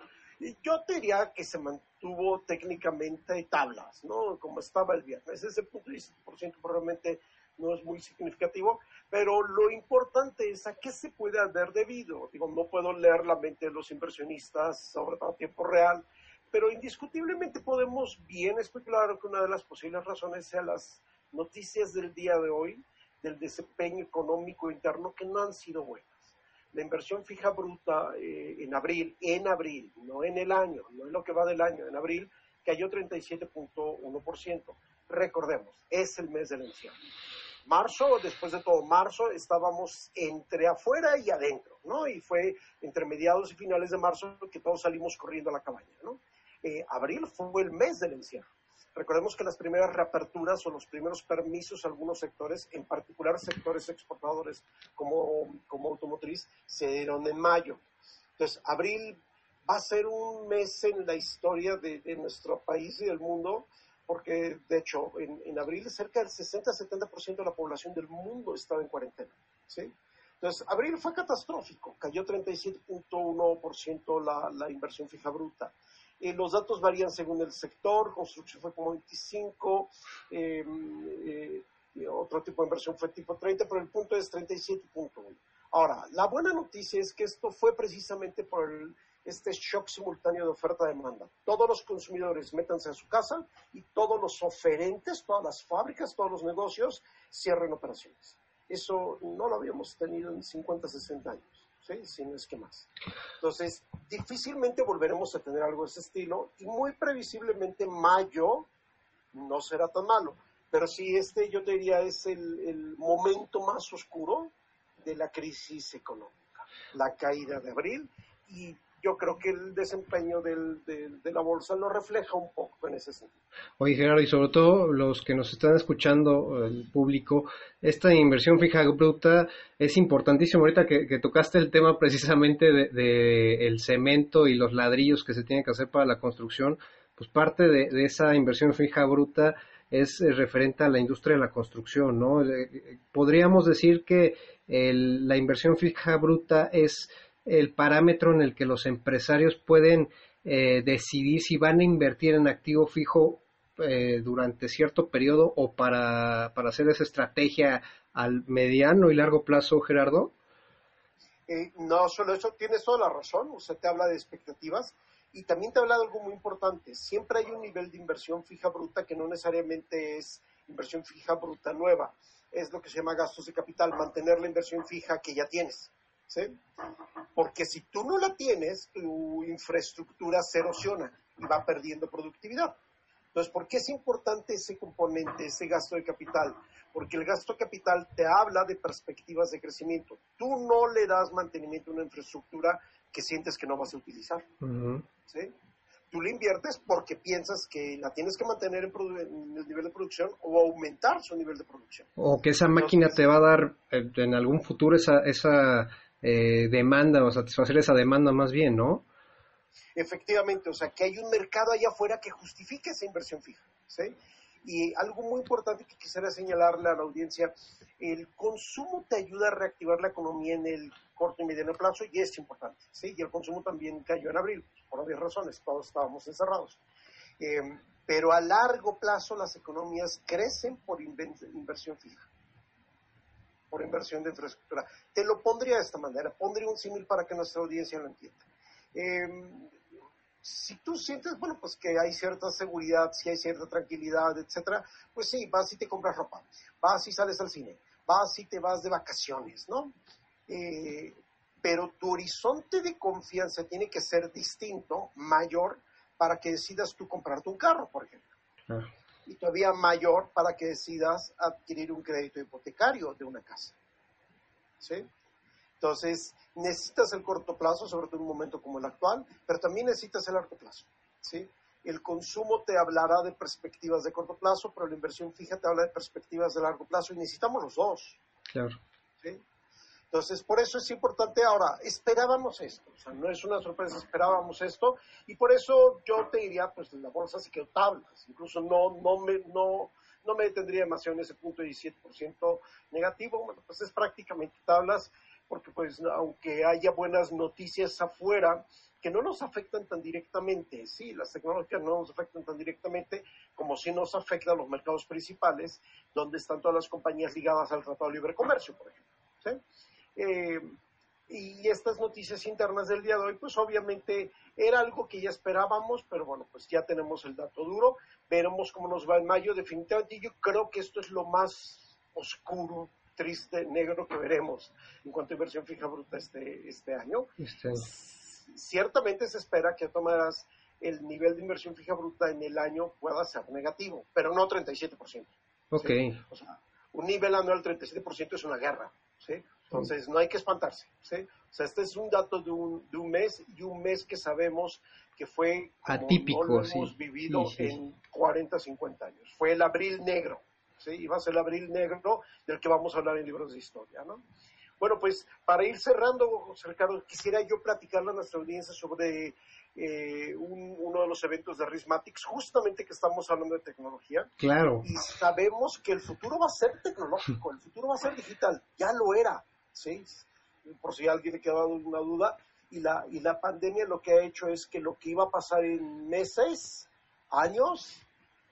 yo 0.61 0.83
diría 0.87 1.31
que 1.33 1.43
se 1.43 1.57
mantuvo 1.57 2.41
técnicamente 2.41 3.41
tablas, 3.49 4.03
¿no? 4.03 4.37
Como 4.37 4.59
estaba 4.59 4.93
el 4.93 5.01
viernes. 5.01 5.43
Ese 5.43 5.63
punto 5.63 5.89
de 5.89 5.99
por 6.23 6.37
ciento 6.37 6.59
probablemente 6.61 7.19
no 7.57 7.73
es 7.73 7.83
muy 7.83 8.01
significativo, 8.01 8.81
pero 9.09 9.41
lo 9.41 9.71
importante 9.71 10.47
es 10.51 10.67
a 10.67 10.75
qué 10.75 10.91
se 10.91 11.09
puede 11.09 11.39
haber 11.39 11.73
debido. 11.73 12.29
Digo, 12.31 12.47
no 12.47 12.67
puedo 12.67 12.93
leer 12.93 13.25
la 13.25 13.37
mente 13.37 13.65
de 13.65 13.71
los 13.71 13.89
inversionistas, 13.89 14.91
sobre 14.91 15.17
todo 15.17 15.31
a 15.31 15.35
tiempo 15.35 15.63
real, 15.63 16.05
pero 16.53 16.71
indiscutiblemente 16.71 17.61
podemos 17.61 18.19
bien 18.27 18.59
especular 18.59 19.17
que 19.17 19.25
una 19.25 19.41
de 19.41 19.49
las 19.49 19.63
posibles 19.63 20.05
razones 20.05 20.45
sea 20.45 20.61
las 20.61 21.01
noticias 21.31 21.93
del 21.93 22.13
día 22.13 22.37
de 22.37 22.51
hoy, 22.51 22.85
del 23.23 23.39
desempeño 23.39 24.05
económico 24.05 24.69
interno 24.69 25.15
que 25.15 25.25
no 25.25 25.41
han 25.41 25.51
sido 25.51 25.83
buenas. 25.83 26.35
La 26.73 26.83
inversión 26.83 27.25
fija 27.25 27.49
bruta 27.49 28.11
eh, 28.17 28.57
en 28.59 28.75
abril, 28.75 29.17
en 29.19 29.47
abril, 29.47 29.91
no 29.95 30.23
en 30.23 30.37
el 30.37 30.51
año, 30.51 30.83
no 30.91 31.07
en 31.07 31.11
lo 31.11 31.23
que 31.23 31.31
va 31.31 31.43
del 31.43 31.59
año, 31.59 31.87
en 31.87 31.95
abril 31.95 32.29
cayó 32.63 32.87
37.1%. 32.87 34.77
Recordemos, 35.09 35.83
es 35.89 36.19
el 36.19 36.29
mes 36.29 36.49
del 36.49 36.65
encierro. 36.65 36.95
Marzo, 37.65 38.19
después 38.21 38.51
de 38.51 38.61
todo 38.61 38.83
marzo, 38.83 39.31
estábamos 39.31 40.11
entre 40.13 40.67
afuera 40.67 41.17
y 41.17 41.31
adentro, 41.31 41.79
¿no? 41.83 42.05
Y 42.05 42.21
fue 42.21 42.55
entre 42.81 43.05
mediados 43.05 43.51
y 43.51 43.55
finales 43.55 43.89
de 43.89 43.97
marzo 43.97 44.37
que 44.51 44.59
todos 44.59 44.81
salimos 44.81 45.17
corriendo 45.17 45.49
a 45.49 45.53
la 45.53 45.63
cabaña, 45.63 45.97
¿no? 46.03 46.21
Eh, 46.63 46.85
abril 46.89 47.27
fue 47.27 47.61
el 47.61 47.71
mes 47.71 47.99
del 47.99 48.13
encierro. 48.13 48.47
Recordemos 48.95 49.35
que 49.35 49.43
las 49.43 49.57
primeras 49.57 49.93
reaperturas 49.93 50.65
o 50.65 50.69
los 50.69 50.85
primeros 50.85 51.23
permisos 51.23 51.83
a 51.83 51.87
algunos 51.87 52.19
sectores, 52.19 52.69
en 52.71 52.85
particular 52.85 53.39
sectores 53.39 53.89
exportadores 53.89 54.63
como, 54.93 55.59
como 55.67 55.89
automotriz, 55.89 56.47
se 56.65 56.87
dieron 56.87 57.27
en 57.27 57.39
mayo. 57.39 57.79
Entonces, 58.31 58.61
abril 58.63 59.21
va 59.69 59.75
a 59.77 59.79
ser 59.79 60.05
un 60.05 60.47
mes 60.47 60.83
en 60.83 61.05
la 61.05 61.15
historia 61.15 61.77
de, 61.77 62.01
nuestro 62.17 62.59
país 62.61 63.01
y 63.01 63.05
del 63.05 63.19
mundo, 63.19 63.67
porque 64.05 64.59
de 64.67 64.77
hecho 64.77 65.19
en, 65.19 65.41
en 65.45 65.57
abril 65.57 65.89
cerca 65.89 66.19
del 66.19 66.29
60-70% 66.29 67.37
de 67.37 67.45
la 67.45 67.55
población 67.55 67.93
del 67.93 68.07
mundo 68.07 68.53
estaba 68.53 68.81
en 68.81 68.89
cuarentena. 68.89 69.33
¿sí? 69.65 69.91
Entonces, 70.35 70.65
abril 70.67 70.97
fue 70.97 71.13
catastrófico, 71.13 71.95
cayó 71.97 72.25
37.1% 72.25 74.23
la, 74.23 74.51
la 74.51 74.69
inversión 74.69 75.07
fija 75.07 75.29
bruta. 75.29 75.73
Eh, 76.23 76.31
los 76.31 76.53
datos 76.53 76.79
varían 76.79 77.11
según 77.11 77.41
el 77.41 77.51
sector, 77.51 78.13
construcción 78.13 78.61
fue 78.61 78.73
como 78.73 78.91
25, 78.91 79.89
em, 80.31 81.09
eh, 81.27 81.61
otro 82.09 82.41
tipo 82.41 82.61
de 82.61 82.67
inversión 82.67 82.97
fue 82.97 83.09
tipo 83.09 83.35
30, 83.35 83.67
pero 83.67 83.81
el 83.81 83.89
punto 83.89 84.15
es 84.15 84.31
37.1. 84.31 85.35
Ahora, 85.71 86.07
la 86.11 86.27
buena 86.27 86.53
noticia 86.53 87.01
es 87.01 87.13
que 87.13 87.25
esto 87.25 87.51
fue 87.51 87.75
precisamente 87.75 88.45
por 88.45 88.71
este 89.25 89.51
shock 89.51 89.89
simultáneo 89.89 90.45
de 90.45 90.51
oferta-demanda. 90.51 91.29
Todos 91.43 91.67
los 91.67 91.83
consumidores 91.83 92.53
métanse 92.53 92.89
a 92.89 92.93
su 92.93 93.05
casa 93.09 93.45
y 93.73 93.81
todos 93.81 94.21
los 94.21 94.41
oferentes, 94.43 95.25
todas 95.25 95.43
las 95.43 95.61
fábricas, 95.61 96.15
todos 96.15 96.31
los 96.31 96.43
negocios 96.45 97.03
cierren 97.29 97.73
operaciones. 97.73 98.37
Eso 98.69 99.19
no 99.21 99.49
lo 99.49 99.55
habíamos 99.55 99.97
tenido 99.97 100.31
en 100.31 100.41
50, 100.41 100.87
60 100.87 101.31
años. 101.31 101.62
¿Sí? 101.85 102.05
si 102.05 102.23
es 102.23 102.47
que 102.47 102.57
más. 102.57 102.87
Entonces, 103.35 103.83
difícilmente 104.09 104.81
volveremos 104.81 105.35
a 105.35 105.39
tener 105.39 105.63
algo 105.63 105.83
de 105.83 105.89
ese 105.89 105.99
estilo 105.99 106.51
y 106.57 106.65
muy 106.65 106.93
previsiblemente 106.93 107.85
mayo 107.85 108.67
no 109.33 109.61
será 109.61 109.87
tan 109.87 110.05
malo. 110.05 110.35
Pero 110.69 110.87
sí, 110.87 111.15
este 111.15 111.49
yo 111.49 111.63
te 111.63 111.73
diría 111.73 112.01
es 112.01 112.25
el, 112.25 112.59
el 112.67 112.97
momento 112.97 113.61
más 113.61 113.91
oscuro 113.93 114.51
de 115.05 115.15
la 115.15 115.31
crisis 115.31 115.93
económica, 115.93 116.65
la 116.93 117.15
caída 117.15 117.59
de 117.59 117.71
abril 117.71 118.09
y 118.47 118.75
yo 119.03 119.17
creo 119.17 119.37
que 119.37 119.49
el 119.49 119.75
desempeño 119.75 120.41
del, 120.41 120.83
de 120.85 121.31
la 121.31 121.41
bolsa 121.41 121.75
lo 121.75 121.89
refleja 121.89 122.37
un 122.37 122.53
poco 122.53 122.87
en 122.87 122.95
ese 122.95 123.11
sentido. 123.11 123.41
Oye, 123.77 123.95
Gerardo, 123.95 124.21
y 124.21 124.27
sobre 124.27 124.49
todo 124.49 124.91
los 124.93 125.21
que 125.21 125.35
nos 125.35 125.51
están 125.51 125.75
escuchando, 125.75 126.65
el 126.65 126.89
público, 126.91 127.49
esta 127.81 128.13
inversión 128.13 128.59
fija 128.59 128.81
bruta 128.89 129.47
es 129.77 129.97
importantísimo. 129.97 130.63
Ahorita 130.63 130.85
que, 130.85 131.19
tocaste 131.19 131.57
el 131.57 131.69
tema 131.69 131.99
precisamente 131.99 132.71
de, 132.71 132.89
de, 132.89 133.67
el 133.67 133.79
cemento 133.79 134.47
y 134.47 134.55
los 134.55 134.73
ladrillos 134.73 135.23
que 135.23 135.33
se 135.33 135.43
tienen 135.43 135.65
que 135.65 135.71
hacer 135.71 135.89
para 135.89 136.05
la 136.05 136.19
construcción, 136.19 136.77
pues 137.15 137.29
parte 137.29 137.67
de, 137.67 138.05
esa 138.05 138.35
inversión 138.35 138.73
fija 138.73 139.05
bruta 139.05 139.55
es 139.91 140.21
eh, 140.21 140.31
referente 140.31 140.83
a 140.83 140.89
la 140.89 140.99
industria 140.99 141.35
de 141.35 141.41
la 141.41 141.51
construcción, 141.51 142.19
¿no? 142.19 142.41
Eh, 142.41 142.69
eh, 142.73 142.97
podríamos 143.11 143.65
decir 143.65 144.03
que 144.03 144.35
el, 144.67 145.27
la 145.27 145.37
inversión 145.37 145.77
fija 145.77 146.17
bruta 146.17 146.69
es 146.71 147.09
el 147.45 147.73
parámetro 147.73 148.33
en 148.33 148.41
el 148.41 148.55
que 148.55 148.65
los 148.65 148.85
empresarios 148.85 149.55
pueden 149.55 150.09
eh, 150.45 150.81
decidir 150.83 151.41
si 151.41 151.57
van 151.57 151.79
a 151.79 151.83
invertir 151.83 152.35
en 152.35 152.47
activo 152.47 152.87
fijo 152.87 153.41
eh, 153.79 154.21
durante 154.21 154.67
cierto 154.67 155.09
periodo 155.09 155.51
o 155.55 155.73
para, 155.73 156.45
hacer 156.45 156.89
esa 156.89 157.03
estrategia 157.03 157.81
al 158.13 158.43
mediano 158.47 159.09
y 159.09 159.15
largo 159.15 159.43
plazo, 159.43 159.79
Gerardo? 159.81 160.31
Eh, 161.47 161.71
no 161.77 162.07
solo 162.07 162.33
eso, 162.33 162.53
tienes 162.57 162.83
toda 162.83 163.07
la 163.07 163.13
razón, 163.13 163.49
usted 163.51 163.77
te 163.77 163.87
habla 163.87 164.07
de 164.07 164.13
expectativas 164.13 164.95
y 165.31 165.43
también 165.43 165.73
te 165.73 165.79
habla 165.79 165.97
de 165.97 166.03
algo 166.03 166.19
muy 166.19 166.33
importante. 166.33 166.93
Siempre 166.93 167.39
hay 167.39 167.45
un 167.45 167.61
nivel 167.61 167.89
de 167.89 167.97
inversión 167.97 168.43
fija 168.43 168.69
bruta 168.69 169.05
que 169.05 169.15
no 169.15 169.27
necesariamente 169.27 170.17
es 170.17 170.41
inversión 170.67 171.03
fija 171.03 171.33
bruta 171.33 171.73
nueva, 171.73 172.13
es 172.51 172.71
lo 172.71 172.81
que 172.81 172.89
se 172.89 172.97
llama 172.97 173.15
gastos 173.15 173.47
de 173.47 173.53
capital, 173.53 173.89
mantener 173.97 174.39
la 174.39 174.47
inversión 174.47 174.85
fija 174.85 175.19
que 175.19 175.33
ya 175.33 175.47
tienes. 175.47 175.91
Porque 177.35 177.65
si 177.65 177.81
tú 177.81 178.03
no 178.03 178.17
la 178.17 178.35
tienes, 178.35 178.89
tu 178.93 179.43
infraestructura 179.43 180.41
se 180.41 180.59
erosiona 180.59 181.11
y 181.37 181.45
va 181.45 181.65
perdiendo 181.65 182.09
productividad. 182.09 182.75
Entonces, 183.27 183.51
¿por 183.51 183.67
qué 183.67 183.77
es 183.77 183.89
importante 183.89 184.53
ese 184.53 184.77
componente, 184.77 185.47
ese 185.47 185.65
gasto 185.65 185.95
de 185.95 186.03
capital? 186.03 186.55
Porque 186.93 187.17
el 187.17 187.25
gasto 187.25 187.53
de 187.53 187.59
capital 187.59 188.07
te 188.15 188.25
habla 188.27 188.63
de 188.63 188.75
perspectivas 188.75 189.49
de 189.49 189.59
crecimiento. 189.59 190.19
Tú 190.37 190.45
no 190.67 190.87
le 190.93 191.07
das 191.07 191.31
mantenimiento 191.33 191.89
a 191.89 191.95
una 191.95 192.03
infraestructura 192.03 192.79
que 193.11 193.23
sientes 193.23 193.57
que 193.57 193.65
no 193.65 193.75
vas 193.75 193.93
a 193.95 193.97
utilizar. 193.97 194.45
Tú 196.11 196.21
la 196.21 196.29
inviertes 196.29 196.79
porque 196.85 197.15
piensas 197.15 197.67
que 197.67 197.97
la 197.99 198.13
tienes 198.13 198.37
que 198.37 198.45
mantener 198.45 198.83
en, 198.83 199.57
el 199.57 199.67
nivel 199.67 199.85
de 199.85 199.89
producción 199.89 200.29
o 200.41 200.61
aumentar 200.61 201.19
su 201.23 201.35
nivel 201.35 201.57
de 201.57 201.63
producción. 201.63 202.07
O 202.13 202.39
que 202.39 202.51
esa 202.51 202.67
máquina 202.67 203.09
te 203.09 203.25
va 203.25 203.37
a 203.37 203.39
dar 203.39 203.75
eh, 203.89 204.11
en 204.17 204.35
algún 204.35 204.61
futuro 204.61 204.95
esa, 204.95 205.21
esa 205.25 205.89
eh, 206.23 206.69
demanda 206.69 207.23
o 207.23 207.31
satisfacer 207.31 207.77
esa 207.77 207.93
demanda 207.93 208.31
más 208.31 208.51
bien, 208.51 208.77
¿no? 208.77 209.05
Efectivamente, 209.93 210.69
o 210.69 210.73
sea, 210.73 210.89
que 210.91 211.03
hay 211.03 211.17
un 211.17 211.29
mercado 211.29 211.73
allá 211.73 211.89
afuera 211.89 212.19
que 212.19 212.31
justifique 212.31 212.91
esa 212.91 213.05
inversión 213.05 213.41
fija. 213.41 213.63
¿sí? 213.87 214.03
Y 214.63 214.93
algo 214.95 215.21
muy 215.23 215.41
importante 215.41 215.85
que 215.85 215.97
quisiera 215.97 216.31
señalarle 216.31 216.89
a 216.89 216.93
la 216.93 217.03
audiencia, 217.03 217.53
el 217.99 218.29
consumo 218.35 219.05
te 219.09 219.17
ayuda 219.17 219.49
a 219.49 219.55
reactivar 219.55 219.99
la 219.99 220.07
economía 220.07 220.55
en 220.55 220.65
el 220.65 220.93
corto 221.13 221.43
y 221.43 221.45
mediano 221.45 221.73
plazo 221.73 222.05
y 222.09 222.21
es 222.21 222.37
importante. 222.37 222.85
¿sí? 222.91 223.13
Y 223.17 223.21
el 223.21 223.29
consumo 223.29 223.61
también 223.61 224.01
cayó 224.03 224.29
en 224.29 224.37
abril, 224.37 224.65
por 224.89 225.01
obvias 225.01 225.19
razones, 225.19 225.61
todos 225.63 225.87
estábamos 225.87 226.27
encerrados. 226.27 226.79
Eh, 227.39 227.61
pero 228.05 228.31
a 228.31 228.41
largo 228.41 228.97
plazo 228.97 229.35
las 229.35 229.55
economías 229.55 230.21
crecen 230.25 230.77
por 230.77 231.01
inversión 231.01 231.97
fija, 231.97 232.29
por 233.73 233.81
inversión 233.81 234.21
de 234.21 234.29
infraestructura. 234.29 234.85
Te 235.11 235.25
lo 235.25 235.41
pondría 235.41 235.77
de 235.77 235.81
esta 235.81 235.97
manera, 235.97 236.31
pondría 236.31 236.69
un 236.69 236.77
símil 236.77 237.07
para 237.07 237.25
que 237.25 237.33
nuestra 237.33 237.59
audiencia 237.59 237.97
lo 237.97 238.05
entienda. 238.05 238.45
Eh, 238.93 239.27
si 240.39 240.75
tú 240.75 240.95
sientes, 240.95 241.39
bueno, 241.39 241.57
pues 241.59 241.75
que 241.75 241.97
hay 241.97 242.13
cierta 242.13 242.51
seguridad, 242.51 243.11
si 243.13 243.29
hay 243.29 243.37
cierta 243.37 243.67
tranquilidad, 243.67 244.37
etcétera, 244.37 244.85
pues 245.11 245.27
sí, 245.27 245.47
vas 245.47 245.73
y 245.73 245.77
te 245.77 245.87
compras 245.87 246.15
ropa, 246.15 246.43
vas 246.79 247.07
y 247.07 247.11
sales 247.11 247.41
al 247.41 247.49
cine, 247.49 247.79
vas 248.05 248.37
y 248.37 248.45
te 248.45 248.59
vas 248.59 248.83
de 248.83 248.91
vacaciones, 248.91 249.67
¿no? 249.67 249.91
Eh, 250.47 251.15
pero 251.59 251.95
tu 251.97 252.11
horizonte 252.11 252.83
de 252.83 252.95
confianza 252.99 253.63
tiene 253.63 253.89
que 253.89 254.01
ser 254.01 254.31
distinto, 254.31 255.09
mayor, 255.15 255.79
para 256.15 256.37
que 256.39 256.51
decidas 256.51 256.93
tú 256.93 257.07
comprarte 257.07 257.49
un 257.49 257.57
carro, 257.57 257.89
por 257.89 258.05
ejemplo. 258.05 258.37
Y 259.25 259.35
todavía 259.35 259.73
mayor 259.73 260.31
para 260.33 260.55
que 260.55 260.67
decidas 260.67 261.33
adquirir 261.37 261.91
un 261.91 262.01
crédito 262.01 262.39
hipotecario 262.39 263.13
de 263.13 263.25
una 263.25 263.41
casa. 263.41 263.73
¿Sí? 264.79 265.05
Entonces, 265.75 266.33
necesitas 266.55 267.11
el 267.13 267.23
corto 267.23 267.57
plazo, 267.57 267.87
sobre 267.87 268.07
todo 268.07 268.17
en 268.17 268.21
un 268.21 268.27
momento 268.27 268.61
como 268.61 268.79
el 268.79 268.85
actual, 268.85 269.25
pero 269.45 269.59
también 269.59 269.85
necesitas 269.85 270.27
el 270.27 270.35
largo 270.35 270.55
plazo. 270.57 270.85
¿sí? 271.21 271.49
El 271.83 272.01
consumo 272.01 272.63
te 272.63 272.77
hablará 272.77 273.21
de 273.21 273.33
perspectivas 273.33 274.03
de 274.03 274.11
corto 274.11 274.37
plazo, 274.37 274.71
pero 274.73 274.87
la 274.87 274.95
inversión 274.95 275.33
fija 275.33 275.57
te 275.57 275.67
habla 275.67 275.83
de 275.83 275.89
perspectivas 275.89 276.53
de 276.53 276.61
largo 276.61 276.85
plazo 276.85 277.13
y 277.13 277.17
necesitamos 277.17 277.63
los 277.63 277.75
dos. 277.75 278.17
Claro. 278.51 278.79
¿sí? 279.21 279.41
Entonces, 280.13 280.43
por 280.43 280.59
eso 280.59 280.77
es 280.77 280.91
importante 280.91 281.43
ahora, 281.43 281.79
esperábamos 281.81 282.61
esto, 282.61 282.91
o 282.93 282.95
sea, 282.95 283.13
no 283.13 283.31
es 283.31 283.43
una 283.45 283.59
sorpresa, 283.59 283.97
esperábamos 283.97 284.61
esto, 284.61 284.97
y 285.25 285.33
por 285.33 285.51
eso 285.51 286.03
yo 286.05 286.27
te 286.27 286.37
diría, 286.37 286.71
pues 286.71 286.93
la 286.93 287.09
bolsa 287.09 287.39
se 287.39 287.49
quedó 287.49 287.65
tablas, 287.69 288.29
incluso 288.29 288.61
no, 288.61 288.95
no, 289.01 289.17
me, 289.25 289.39
no, 289.47 289.89
no 290.23 290.35
me 290.35 290.43
detendría 290.43 290.81
demasiado 290.81 291.15
en 291.15 291.21
ese 291.21 291.33
punto 291.33 291.63
de 291.63 291.69
17% 291.69 292.59
negativo, 292.91 293.43
bueno, 293.43 293.63
pues 293.65 293.81
es 293.81 293.91
prácticamente 293.91 294.55
tablas, 294.65 295.11
porque 295.47 295.71
pues 295.71 295.99
aunque 296.01 296.63
haya 296.63 296.91
buenas 296.91 297.31
noticias 297.31 297.99
afuera, 297.99 298.67
que 299.01 299.09
no 299.09 299.23
nos 299.23 299.41
afectan 299.41 299.87
tan 299.87 300.03
directamente, 300.03 300.85
sí, 300.85 301.15
las 301.15 301.33
tecnologías 301.33 301.81
no 301.81 301.97
nos 301.97 302.11
afectan 302.11 302.43
tan 302.43 302.55
directamente 302.59 303.23
como 303.55 303.75
si 303.75 303.91
nos 303.91 304.13
afectan 304.13 304.59
los 304.59 304.69
mercados 304.69 305.07
principales, 305.07 305.81
donde 306.13 306.37
están 306.37 306.61
todas 306.61 306.75
las 306.75 306.87
compañías 306.87 307.33
ligadas 307.33 307.71
al 307.71 307.83
Tratado 307.83 308.11
de 308.11 308.17
Libre 308.17 308.35
Comercio, 308.35 308.77
por 308.77 308.91
ejemplo. 308.91 309.11
¿sí? 309.43 309.49
Eh, 310.15 310.59
y 311.29 311.67
estas 311.67 311.99
noticias 311.99 312.45
internas 312.45 312.87
del 312.89 313.01
día 313.01 313.17
de 313.17 313.23
hoy, 313.23 313.35
pues 313.35 313.57
obviamente 313.57 314.31
era 314.55 314.79
algo 314.79 315.07
que 315.07 315.19
ya 315.19 315.29
esperábamos, 315.29 316.05
pero 316.09 316.25
bueno, 316.25 316.47
pues 316.51 316.67
ya 316.67 316.85
tenemos 316.85 317.25
el 317.25 317.35
dato 317.35 317.63
duro, 317.63 317.97
veremos 318.29 318.71
cómo 318.71 318.87
nos 318.87 319.09
va 319.09 319.17
en 319.17 319.25
mayo. 319.25 319.53
Definitivamente 319.53 320.19
yo 320.19 320.31
creo 320.39 320.69
que 320.69 320.81
esto 320.81 320.99
es 320.99 321.09
lo 321.09 321.25
más 321.25 321.97
oscuro, 322.13 322.89
triste, 323.15 323.65
negro 323.65 324.07
que 324.07 324.17
veremos 324.17 324.71
en 325.05 325.11
cuanto 325.11 325.33
a 325.33 325.35
inversión 325.35 325.65
fija 325.65 325.87
bruta 325.87 326.17
este, 326.17 326.67
este 326.67 326.93
año. 326.93 327.27
Este, 327.37 327.73
Ciertamente 328.55 329.27
se 329.27 329.37
espera 329.37 329.75
que 329.75 329.87
tomarás 329.87 330.47
el 330.81 331.01
nivel 331.07 331.35
de 331.35 331.41
inversión 331.41 331.75
fija 331.75 331.93
bruta 331.93 332.29
en 332.29 332.43
el 332.43 332.57
año 332.57 332.93
pueda 332.99 333.23
ser 333.23 333.49
negativo, 333.49 334.05
pero 334.13 334.33
no 334.33 334.47
37%. 334.47 335.25
ok. 335.69 335.87
¿sí? 335.87 336.19
O 336.29 336.35
sea, 336.35 336.59
un 336.91 337.05
nivel 337.07 337.33
anual 337.33 337.63
37% 337.63 338.33
es 338.33 338.43
una 338.43 338.57
guerra, 338.57 338.91
¿sí? 339.17 339.33
Entonces 339.73 340.07
no 340.07 340.19
hay 340.19 340.27
que 340.29 340.37
espantarse, 340.37 340.87
¿sí? 341.01 341.15
O 341.49 341.53
sea, 341.53 341.65
este 341.65 341.81
es 341.81 341.97
un 341.97 342.09
dato 342.09 342.41
de 342.41 342.51
un, 342.51 342.87
de 342.89 342.97
un 342.97 343.09
mes 343.09 343.43
y 343.47 343.63
un 343.63 343.81
mes 343.81 344.05
que 344.05 344.15
sabemos 344.17 344.81
que 345.15 345.25
fue 345.25 345.71
como 345.81 346.05
Atípico, 346.05 346.45
no 346.45 346.59
lo 346.61 346.65
hemos 346.65 346.95
vivido 346.97 347.45
Sí, 347.47 347.55
sí, 347.57 347.67
sí. 347.69 347.73
en 347.75 347.95
40, 348.11 348.59
50 348.59 349.05
años. 349.05 349.33
Fue 349.37 349.51
el 349.53 349.61
abril 349.61 350.03
negro, 350.03 350.41
¿sí? 350.77 350.91
Y 350.91 351.07
va 351.07 351.17
a 351.17 351.19
ser 351.19 351.33
el 351.33 351.39
abril 351.39 351.71
negro 351.71 352.21
del 352.45 352.59
que 352.59 352.69
vamos 352.69 352.93
a 352.95 352.99
hablar 352.99 353.17
en 353.17 353.25
libros 353.25 353.51
de 353.53 353.57
historia, 353.59 354.03
¿no? 354.03 354.23
Bueno, 354.79 354.99
pues 354.99 355.25
para 355.45 355.63
ir 355.65 355.79
cerrando, 355.79 356.27
José 356.39 356.67
Ricardo, 356.67 357.05
quisiera 357.05 357.39
yo 357.41 357.61
platicarle 357.63 358.09
a 358.11 358.13
nuestra 358.13 358.39
audiencia 358.39 358.73
sobre 358.73 359.33
eh, 359.75 360.35
un- 360.35 360.75
uno 360.77 361.01
de 361.01 361.07
los 361.07 361.23
eventos 361.23 361.57
de 361.57 361.65
Rismatics, 361.65 362.25
justamente 362.25 362.85
que 362.85 362.93
estamos 362.93 363.27
hablando 363.31 363.55
de 363.55 363.61
tecnología 363.61 364.29
Claro. 364.37 364.83
y 364.85 364.95
sabemos 364.97 365.79
que 365.79 365.93
el 365.93 365.99
futuro 365.99 366.37
va 366.37 366.45
a 366.45 366.49
ser 366.49 366.79
tecnológico, 366.83 367.51
el 367.51 367.59
futuro 367.59 367.87
va 367.87 367.95
a 367.95 367.97
ser 367.97 368.15
digital, 368.15 368.61
ya 368.77 368.91
lo 368.93 369.15
era, 369.15 369.43
¿sí? 369.73 370.05
Por 370.79 370.95
si 370.95 371.07
alguien 371.07 371.33
le 371.33 371.41
quedaba 371.41 371.65
una 371.65 371.99
duda, 371.99 372.37
y 372.69 372.79
la, 372.79 373.05
y 373.11 373.19
la 373.19 373.39
pandemia 373.39 373.85
lo 373.85 374.01
que 374.01 374.13
ha 374.13 374.23
hecho 374.23 374.47
es 374.47 374.65
que 374.65 374.79
lo 374.79 374.97
que 374.97 375.09
iba 375.09 375.25
a 375.25 375.29
pasar 375.29 375.63
en 375.63 376.07
meses, 376.07 376.89
años, 377.29 378.01